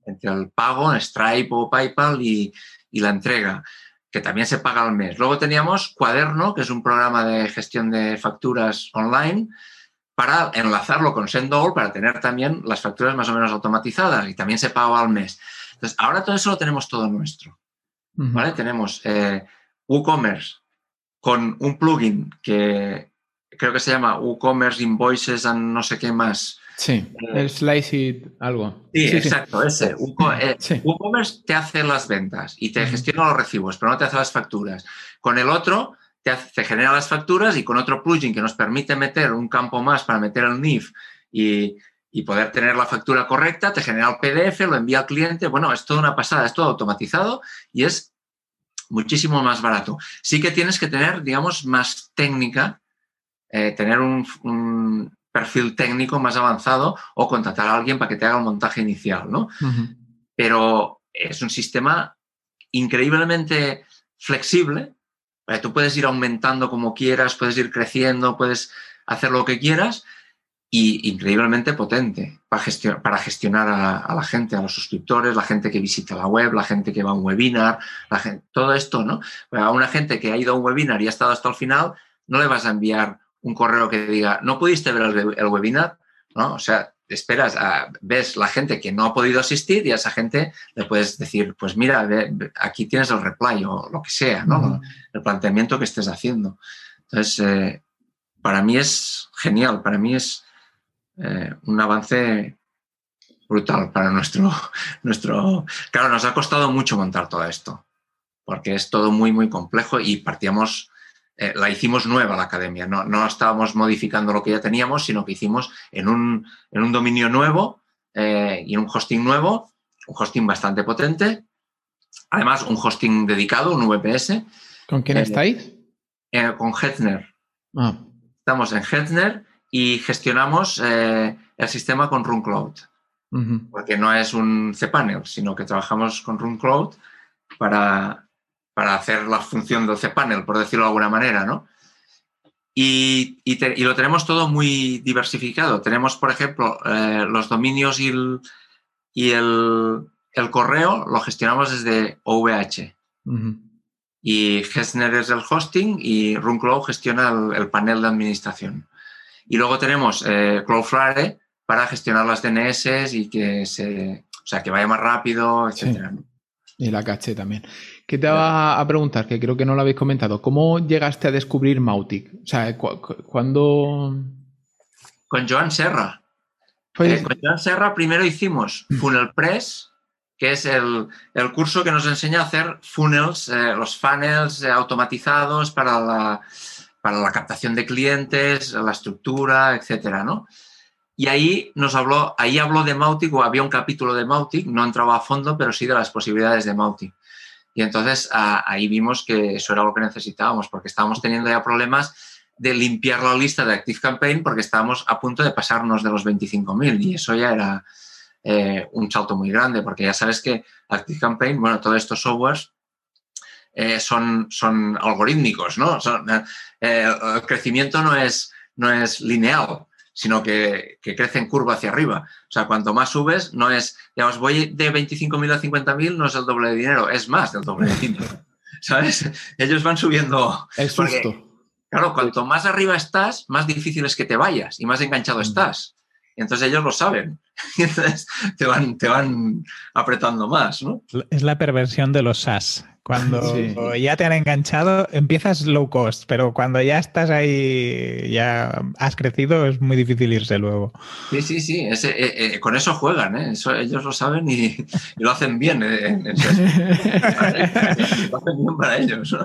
[0.06, 2.52] entre el pago, Stripe o PayPal y,
[2.90, 3.62] y la entrega
[4.10, 5.18] que también se paga al mes.
[5.18, 9.48] Luego teníamos Cuaderno, que es un programa de gestión de facturas online,
[10.14, 14.58] para enlazarlo con Sendall para tener también las facturas más o menos automatizadas y también
[14.58, 15.40] se paga al mes.
[15.74, 17.58] Entonces, ahora todo eso lo tenemos todo nuestro.
[18.14, 18.52] ¿vale?
[18.52, 19.44] Tenemos eh,
[19.88, 20.56] WooCommerce
[21.20, 23.10] con un plugin que
[23.58, 26.60] creo que se llama WooCommerce Invoices and no sé qué más.
[26.76, 28.88] Sí, eh, el Slice algo.
[28.92, 29.94] Sí, exacto, ese.
[30.40, 34.16] Eh, WooCommerce te hace las ventas y te gestiona los recibos, pero no te hace
[34.16, 34.84] las facturas.
[35.20, 39.32] Con el otro te, genera las facturas y con otro plugin que nos permite meter
[39.32, 40.92] un campo más para meter el NIF
[41.30, 41.76] y,
[42.24, 45.48] poder tener la factura correcta, te genera el PDF, lo envía al cliente.
[45.48, 48.14] Bueno, es toda una pasada, es todo automatizado y es
[48.88, 49.98] muchísimo más barato.
[50.22, 52.80] Sí que tienes que tener, digamos, más técnica
[53.56, 58.38] eh, tener un, perfil técnico más avanzado o contratar a alguien para que te haga
[58.38, 59.48] el montaje inicial, ¿no?
[60.36, 62.16] Pero es un sistema
[62.70, 63.84] increíblemente
[64.16, 64.94] flexible.
[65.60, 68.70] Tú puedes ir aumentando como quieras, puedes ir creciendo, puedes
[69.06, 70.04] hacer lo que quieras
[70.70, 75.68] y increíblemente potente para, gestionar, para gestionar a, la gente, a los suscriptores, la gente
[75.68, 79.02] que visita la web, la gente que va a un webinar, la gente, todo esto,
[79.02, 79.20] ¿no?
[79.50, 81.94] A una gente que ha ido a un webinar y ha estado hasta el final,
[82.28, 85.98] no le vas a enviar un correo que diga, no pudiste ver el, webinar,
[86.34, 86.54] ¿no?
[86.54, 90.10] O sea, esperas, a, ves la gente que no ha podido asistir y a esa
[90.10, 92.08] gente le puedes decir, pues mira,
[92.56, 94.80] aquí tienes el reply o lo que sea, ¿no?
[95.12, 96.58] El planteamiento que estés haciendo.
[97.02, 97.82] Entonces, eh,
[98.40, 100.42] para mí es genial, para mí es
[101.18, 102.56] eh, un avance
[103.46, 104.50] brutal para nuestro,
[105.02, 105.66] nuestro...
[105.90, 107.84] Claro, nos ha costado mucho montar todo esto,
[108.44, 110.90] porque es todo muy, muy complejo y partíamos,
[111.36, 115.24] eh, la hicimos nueva la academia, no, no estábamos modificando lo que ya teníamos, sino
[115.24, 117.82] que hicimos en un, en un dominio nuevo
[118.14, 119.72] eh, y en un hosting nuevo,
[120.06, 121.44] un hosting bastante potente,
[122.30, 124.42] además un hosting dedicado, un VPS.
[124.86, 125.72] ¿Con quién estáis?
[126.58, 127.32] con Hetzner.
[127.76, 127.94] Ah.
[128.38, 132.74] Estamos en Hetzner y gestionamos eh, el sistema con RunCloud,
[133.70, 136.94] porque no es un cPanel, sino que trabajamos con RunCloud
[137.58, 138.23] para,
[138.74, 141.66] para hacer la función del cPanel, por decirlo de alguna manera, ¿no?
[142.74, 145.80] Y, y, lo tenemos todo muy diversificado.
[145.80, 148.40] Tenemos, por ejemplo, eh, los dominios y, el,
[149.12, 152.96] y el, el, correo lo gestionamos desde OVH.
[154.20, 158.88] Y Gessner es el hosting y RunCloud gestiona el panel de administración.
[159.46, 164.70] Y luego tenemos eh, Cloudflare para gestionar las DNS y que se, o sea, que
[164.70, 166.12] vaya más rápido, etcétera.
[166.76, 167.64] Y la caché también.
[168.06, 169.26] ¿Qué te va a preguntar?
[169.26, 170.42] Que creo que no lo habéis comentado.
[170.42, 172.32] ¿Cómo llegaste a descubrir Mautic?
[172.42, 174.14] O sea, ¿cuándo...?
[175.26, 176.20] Con Joan Serra.
[176.94, 177.22] Pues...
[177.22, 179.90] con Joan Serra primero hicimos Funnel Press,
[180.36, 181.08] que es el,
[181.54, 186.40] curso que nos enseña a hacer funnels, eh, los funnels eh, automatizados para la,
[187.00, 190.46] para la captación de clientes, la estructura, etcétera, ¿no?
[191.16, 194.84] Y ahí nos habló, ahí habló de Mautic, o había un capítulo de Mautic, no
[194.84, 197.14] entraba a fondo, pero sí de las posibilidades de Mautic.
[197.74, 202.14] Y entonces ahí vimos que eso era lo que necesitábamos, porque estábamos teniendo ya problemas
[202.56, 207.00] de limpiar la lista de ActiveCampaign porque estábamos a punto de pasarnos de los 25.000
[207.02, 207.84] y eso ya era
[208.44, 212.70] eh, un salto muy grande, porque ya sabes que ActiveCampaign, bueno, todos estos softwares
[213.72, 215.98] eh, son, son algorítmicos, ¿no?
[216.80, 222.26] Eh, el crecimiento no es, no es lineal, sino que, crece en curva hacia arriba.
[222.26, 226.34] O sea, cuanto más subes, no es, digamos, voy de 25.000 a 50.000, no es
[226.34, 228.44] el doble de dinero, es más del doble de dinero.
[228.80, 229.30] ¿Sabes?
[229.58, 230.68] Ellos van subiendo.
[230.76, 231.50] Es justo.
[231.90, 235.42] Claro, cuanto más arriba estás, más difícil es que te vayas y más enganchado mm.
[235.42, 235.96] estás.
[236.36, 237.40] Y entonces ellos lo saben.
[237.76, 241.02] Y entonces te van, te van apretando más, ¿no?
[241.30, 242.84] Es la perversión de los SAS.
[243.04, 249.14] Cuando ya te han enganchado, empiezas low cost, pero cuando ya estás ahí, ya has
[249.14, 250.90] crecido, es muy difícil irse luego.
[251.28, 253.52] Sí, sí, sí, eh, eh, con eso juegan, ¿eh?
[253.78, 254.86] ellos lo saben y,
[255.16, 255.80] lo hacen bien.
[255.80, 255.88] lo
[258.38, 259.36] hacen bien para ellos.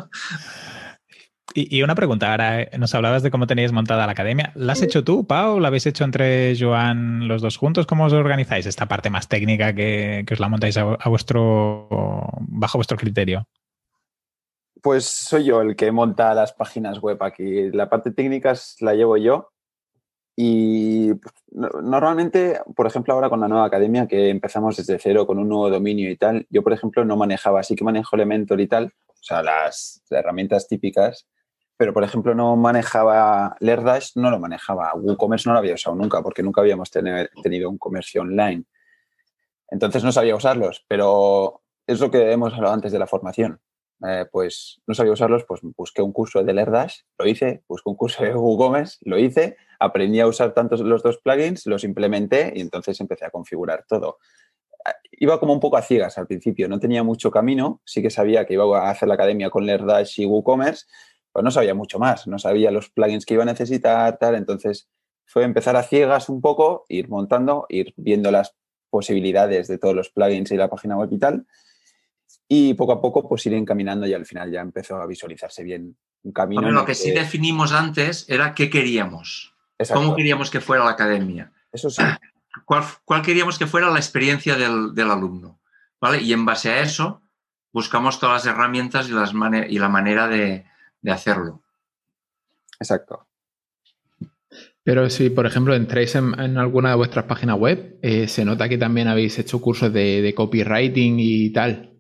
[1.54, 4.52] Y, una pregunta, ahora nos hablabas de cómo teníais montada la academia.
[4.56, 5.60] ¿La has hecho tú, Pau?
[5.60, 7.88] ¿La habéis hecho entre Joan los dos juntos?
[7.88, 11.88] ¿Cómo os organizáis esta parte más técnica que, os la montáis a, vuestro
[12.42, 13.46] bajo vuestro criterio?
[14.82, 17.72] Pues soy yo el que monta las páginas web aquí.
[17.72, 19.50] La parte técnica la llevo yo.
[20.36, 25.40] Y pues, normalmente, por ejemplo, ahora con la nueva academia que empezamos desde cero con
[25.40, 28.68] un nuevo dominio y tal, yo, por ejemplo, no manejaba, sí que manejo Elementor y
[28.68, 31.28] tal, o sea, las herramientas típicas,
[31.80, 34.92] pero por ejemplo no manejaba Lerdash, no lo manejaba.
[34.96, 38.66] WooCommerce no lo había usado nunca porque nunca habíamos tenido un comercio online.
[39.72, 43.62] Entonces no sabía usarlos, pero es lo que hemos hablado antes de la formación.
[44.06, 47.96] Eh, pues no sabía usarlos, pues busqué un curso de Lerdash, lo hice, busqué un
[47.96, 52.60] curso de WooCommerce, lo hice, aprendí a usar tantos los dos plugins, los implementé y
[52.60, 54.18] entonces empecé a configurar todo.
[55.12, 58.46] Iba como un poco a ciegas al principio, no tenía mucho camino, sí que sabía
[58.46, 60.86] que iba a hacer la academia con Lerdash y WooCommerce,
[61.32, 64.90] pues no sabía mucho más, no sabía los plugins que iba a necesitar, tal, entonces
[65.26, 68.56] fue empezar a ciegas un poco, ir montando, ir viendo las
[68.90, 71.46] posibilidades de todos los plugins y la página web y tal,
[72.48, 75.96] y poco a poco pues ir encaminando y al final ya empezó a visualizarse bien
[76.24, 76.72] un camino.
[76.72, 79.56] lo que, sí definimos antes era qué queríamos,
[79.94, 81.52] cómo queríamos que fuera la academia.
[81.72, 82.02] Eso sí.
[82.66, 85.60] ¿Cuál, cuál queríamos que fuera la experiencia del, del, alumno?
[86.02, 86.22] ¿vale?
[86.22, 87.22] Y en base a eso
[87.72, 89.32] buscamos todas las herramientas y, las
[89.70, 90.66] y la manera de,
[91.02, 91.64] de hacerlo.
[92.80, 93.28] Exacto.
[94.84, 98.78] Pero si, por ejemplo, entráis en, alguna de vuestras páginas web, eh, se nota que
[98.78, 101.94] también habéis hecho cursos de, copywriting y tal.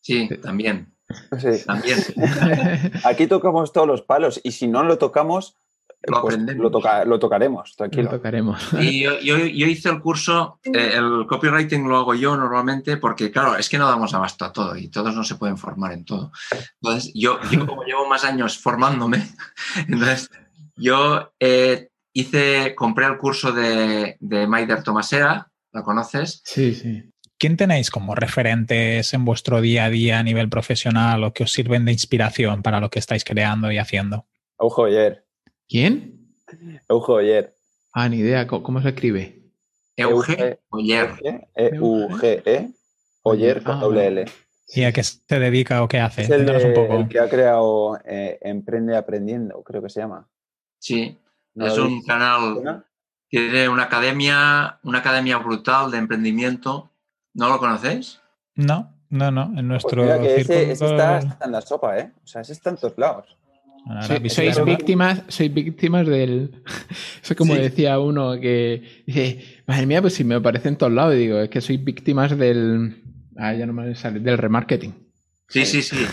[0.00, 0.94] Sí, también.
[1.38, 1.64] Sí.
[1.66, 1.98] También.
[3.04, 5.58] Aquí tocamos todos los palos y si no lo tocamos,
[6.02, 8.04] lo, pues lo, tocaremos, tranquilo.
[8.04, 8.72] Lo tocaremos.
[8.80, 13.56] Y yo, yo, hice el curso, eh, el copywriting lo hago yo normalmente porque, claro,
[13.56, 16.32] es que no damos abasto a todo y todos no se pueden formar en todo.
[16.80, 19.26] Entonces, yo, yo como llevo más años formándome,
[19.88, 20.30] entonces
[20.74, 26.40] yo eh, hice, compré el curso de, de Maider Tomasera, ¿la conoces?
[26.44, 27.04] Sí, sí.
[27.38, 31.52] ¿Quién tenéis como referentes en vuestro día a día a nivel profesional o que os
[31.52, 34.26] sirven de inspiración para lo que estáis creando y haciendo?
[34.56, 35.24] Ojo, ayer.
[35.70, 36.34] ¿Quién?
[36.88, 37.56] Euge Oyer.
[37.92, 38.48] Ah, ni idea.
[38.48, 39.52] ¿Cómo, se escribe?
[39.96, 41.10] Euge Oyer.
[41.54, 42.70] E-U-G-E.
[43.22, 44.24] Oyer con doble L.
[44.74, 46.22] ¿Y a qué se dedica o qué hace?
[46.22, 46.44] Es el,
[47.08, 50.28] que ha creado eh, Emprende Aprendiendo, creo que se llama.
[50.78, 51.16] Sí,
[51.54, 52.84] es un canal,
[53.28, 56.90] tiene una academia, una academia brutal de emprendimiento.
[57.34, 58.20] ¿No lo conocéis?
[58.56, 59.42] No, no, no.
[59.42, 62.12] En pues nuestro pues ese, está, en la sopa, ¿eh?
[62.24, 63.39] O sea, ese está en todos lados
[64.28, 66.62] sois víctimas, sois víctimas del.
[67.22, 71.14] Eso como decía uno que dice, madre mía, pues si me aparece en todos lados,
[71.14, 73.02] digo, es que sois víctimas del.
[73.36, 74.94] Ah, ya no me sale, del remarketing.
[75.48, 75.96] Sí, sí, sí.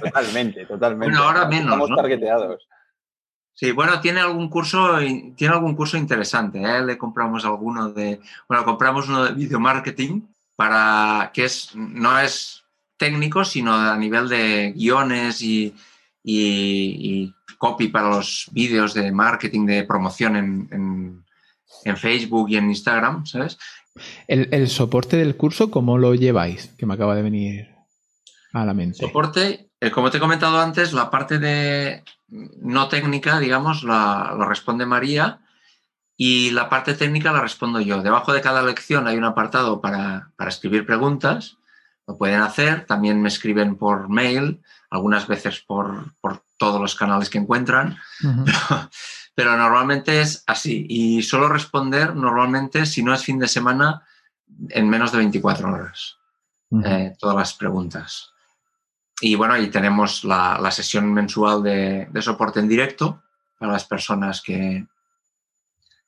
[0.00, 1.06] totalmente, totalmente.
[1.12, 1.64] Bueno, ahora menos.
[1.64, 1.96] Estamos ¿no?
[1.96, 2.68] targeteados.
[3.54, 4.98] Sí, bueno, tiene algún curso,
[5.36, 6.60] tiene algún curso interesante.
[6.60, 6.84] ¿eh?
[6.84, 8.20] Le compramos alguno de.
[8.48, 10.22] Bueno, compramos uno de video marketing
[10.56, 12.64] para que es, no es
[12.96, 15.74] técnico, sino a nivel de guiones y
[16.24, 21.24] y, copy para los vídeos de marketing, de promoción en,
[21.96, 23.58] Facebook y en Instagram, ¿sabes?
[24.26, 26.74] El, soporte del curso, ¿cómo lo lleváis?
[26.78, 27.68] Que me acaba de venir
[28.52, 28.98] a la mente.
[28.98, 34.46] Soporte, eh, como te he comentado antes, la parte de no técnica, digamos, la, lo
[34.46, 35.40] responde María
[36.16, 38.02] y la parte técnica la respondo yo.
[38.02, 41.58] Debajo de cada lección hay un apartado para, para escribir preguntas,
[42.06, 44.60] lo pueden hacer, también me escriben por mail
[44.94, 46.14] algunas veces por,
[46.56, 47.98] todos los canales que encuentran,
[49.34, 50.86] pero, normalmente es así.
[50.88, 54.06] Y suelo responder normalmente, si no es fin de semana,
[54.68, 56.18] en menos de 24 horas,
[56.84, 58.30] eh, todas las preguntas.
[59.20, 63.24] Y bueno, ahí tenemos la, sesión mensual de, soporte en directo
[63.58, 64.86] para las personas que,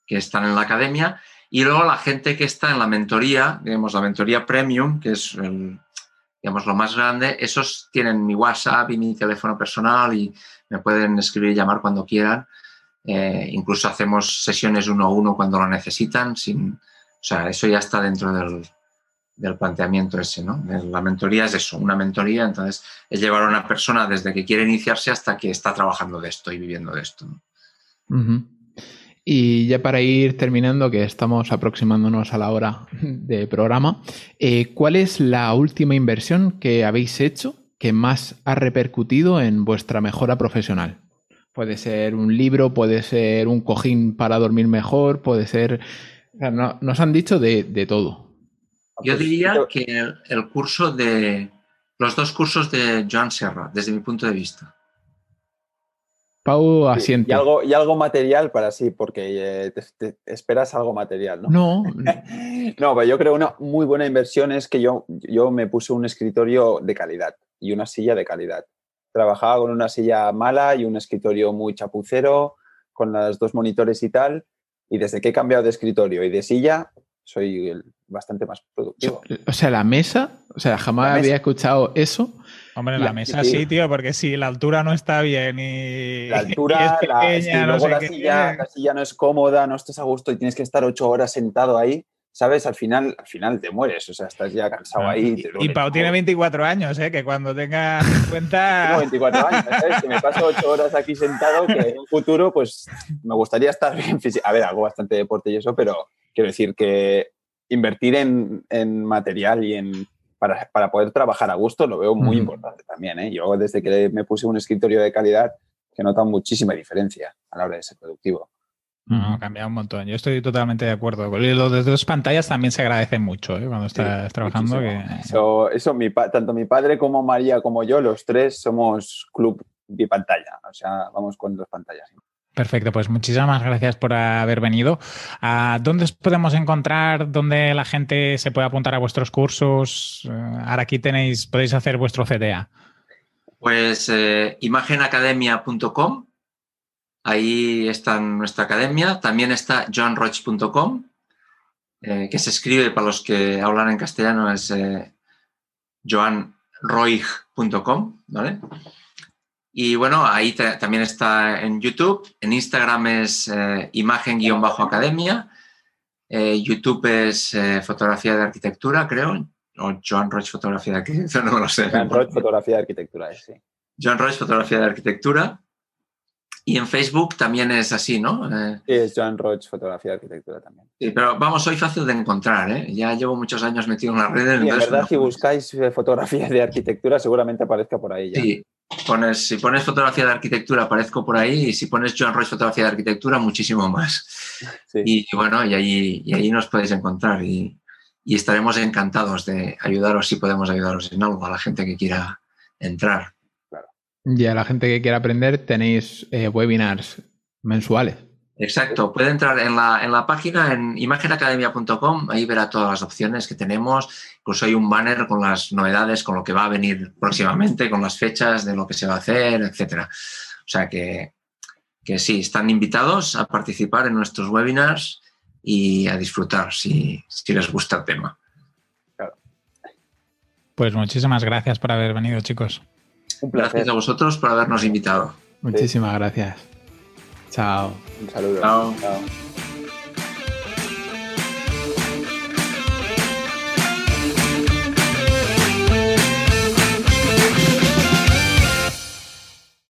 [0.06, 1.20] que están en la academia.
[1.50, 5.34] Y luego la gente que está en la mentoría, digamos, la mentoría premium, que es
[5.34, 5.80] el,
[6.46, 10.32] digamos, lo más grande, esos tienen mi WhatsApp y mi teléfono personal y
[10.68, 12.46] me pueden escribir y llamar cuando quieran.
[13.02, 16.36] Eh, incluso hacemos sesiones uno a uno cuando lo necesitan.
[16.36, 16.78] Sin, o
[17.20, 18.64] sea, eso ya está dentro del,
[19.34, 20.62] del planteamiento ese, ¿no?
[20.84, 24.62] La mentoría es eso, una mentoría, entonces es llevar a una persona desde que quiere
[24.62, 27.26] iniciarse hasta que está trabajando de esto y viviendo de esto.
[27.26, 27.40] ¿no?
[29.28, 34.00] Y ya para ir terminando, que estamos aproximándonos a la hora de programa,
[34.38, 40.00] eh, ¿cuál es la última inversión que habéis hecho que más ha repercutido en vuestra
[40.00, 41.00] mejora profesional?
[41.52, 45.80] Puede ser un libro, puede ser un cojín para dormir mejor, puede ser...
[46.32, 48.30] nos han dicho de, todo.
[49.02, 49.86] Yo diría que
[50.28, 51.50] el, curso de...
[51.98, 54.75] Los dos cursos de Joan Serra, desde mi punto de vista.
[56.46, 57.30] Pau asiente.
[57.30, 61.48] Y, algo, y algo material para sí, porque eh, te, esperas algo material, ¿no?
[61.50, 61.82] No.
[62.78, 66.04] no, pero yo creo una muy buena inversión es que yo, yo me puse un
[66.04, 68.64] escritorio de calidad y una silla de calidad.
[69.12, 72.56] Trabajaba con una silla mala y un escritorio muy chapucero,
[72.92, 74.44] con los dos monitores y tal.
[74.88, 76.92] Y desde que he cambiado de escritorio y de silla,
[77.24, 77.72] soy
[78.06, 79.20] bastante más productivo.
[79.46, 82.32] O sea, la mesa, o sea, jamás había escuchado eso.
[82.76, 86.28] Hombre, la, mesa sí, tío, porque si la altura no está bien y.
[86.28, 88.00] La altura, la, no la,
[88.66, 91.78] silla, no es cómoda, no estás a gusto y tienes que estar ocho horas sentado
[91.78, 92.04] ahí.
[92.32, 92.66] ¿Sabes?
[92.66, 95.42] Al final, al final te mueres, o sea, estás ya cansado ahí.
[95.58, 97.10] y, Pau tiene 24 años, ¿eh?
[97.10, 98.86] Que cuando tenga 50.
[98.88, 100.02] Tengo 24 años, ¿sabes?
[100.02, 102.84] Que me paso ocho horas aquí sentado, que en un futuro, pues
[103.22, 104.46] me gustaría estar bien físico.
[104.46, 107.28] A ver, hago bastante deporte y eso, pero quiero decir que
[107.70, 110.06] invertir en, en material y en
[110.72, 113.18] para, poder trabajar a gusto lo veo muy importante también.
[113.18, 113.32] ¿eh?
[113.32, 115.52] Yo desde que me puse un escritorio de calidad
[115.94, 118.50] que nota muchísima diferencia a la hora de ser productivo.
[119.06, 120.06] No, ha cambiado un montón.
[120.06, 121.30] Yo estoy totalmente de acuerdo.
[121.38, 123.66] Los de dos pantallas también se agradecen mucho ¿eh?
[123.66, 124.80] cuando estás trabajando.
[124.80, 130.58] Eso, eso mi tanto mi padre como María como yo, los tres somos club bipantalla.
[130.68, 132.10] O sea, vamos con dos pantallas.
[132.56, 134.98] Perfecto, pues muchísimas gracias por haber venido.
[135.42, 137.30] Ah, ¿Dónde os podemos encontrar?
[137.30, 140.22] ¿Dónde la gente se puede apuntar a vuestros cursos?
[140.24, 140.30] Eh,
[140.64, 142.70] ahora aquí tenéis, podéis hacer vuestro CTA.
[143.58, 146.26] Pues eh, imagenacademia.com.
[147.24, 149.20] Ahí está nuestra academia.
[149.20, 151.04] También está johnroch.com,
[152.00, 155.12] eh, que se escribe para los que hablan en castellano, es eh,
[158.28, 158.60] ¿vale?
[159.78, 162.26] Y bueno, ahí también está en YouTube.
[162.40, 165.50] En Instagram es eh, imagen-academia.
[166.30, 169.46] Eh, YouTube es eh, fotografía de arquitectura, creo.
[169.76, 171.90] O Joan Roche fotografía de arquitectura, no lo sé.
[171.90, 173.52] Joan Roche fotografía de arquitectura, sí.
[174.00, 175.60] Joan Roche fotografía de arquitectura.
[176.64, 178.48] Y en Facebook también es así, ¿no?
[178.50, 180.88] Eh, sí, es Joan Roche fotografía de arquitectura también.
[180.98, 182.86] Sí, pero vamos, soy fácil de encontrar, ¿eh?
[182.94, 184.64] Ya llevo muchos años metido en las redes.
[184.64, 188.40] Y en verdad, si buscáis fotografías de arquitectura, seguramente aparezca por ahí ya.
[188.40, 188.64] Sí,
[189.06, 192.84] Pones, si pones fotografía de arquitectura, aparezco por ahí, y si pones Joan Royce fotografía
[192.84, 194.26] de arquitectura, muchísimo más.
[194.94, 197.78] Y, bueno, y ahí, y ahí nos podéis encontrar y,
[198.24, 202.40] estaremos encantados de ayudaros si podemos ayudaros en algo a la gente que quiera
[202.80, 203.34] entrar.
[204.24, 207.22] Y a la gente que quiera aprender, tenéis eh, webinars
[207.62, 208.16] mensuales.
[208.58, 213.46] Exacto, puede entrar en la, en la página en imagenacademia.com, ahí verá todas las opciones
[213.46, 217.12] que tenemos, incluso hay un banner con las novedades, con lo que va a venir
[217.20, 220.04] próximamente, con las fechas de lo que se va a hacer, etc.
[220.04, 221.34] O sea que,
[222.02, 225.20] que sí, están invitados a participar en nuestros webinars
[225.62, 228.38] y a disfrutar si, si les gusta el tema.
[230.74, 232.82] Pues muchísimas gracias por haber venido, chicos.
[233.40, 235.34] Un Gracias a vosotros por habernos invitado.
[235.62, 236.75] Muchísimas gracias.
[237.56, 237.94] Chao.
[238.20, 238.60] Un saludo.
[238.60, 238.94] Chao.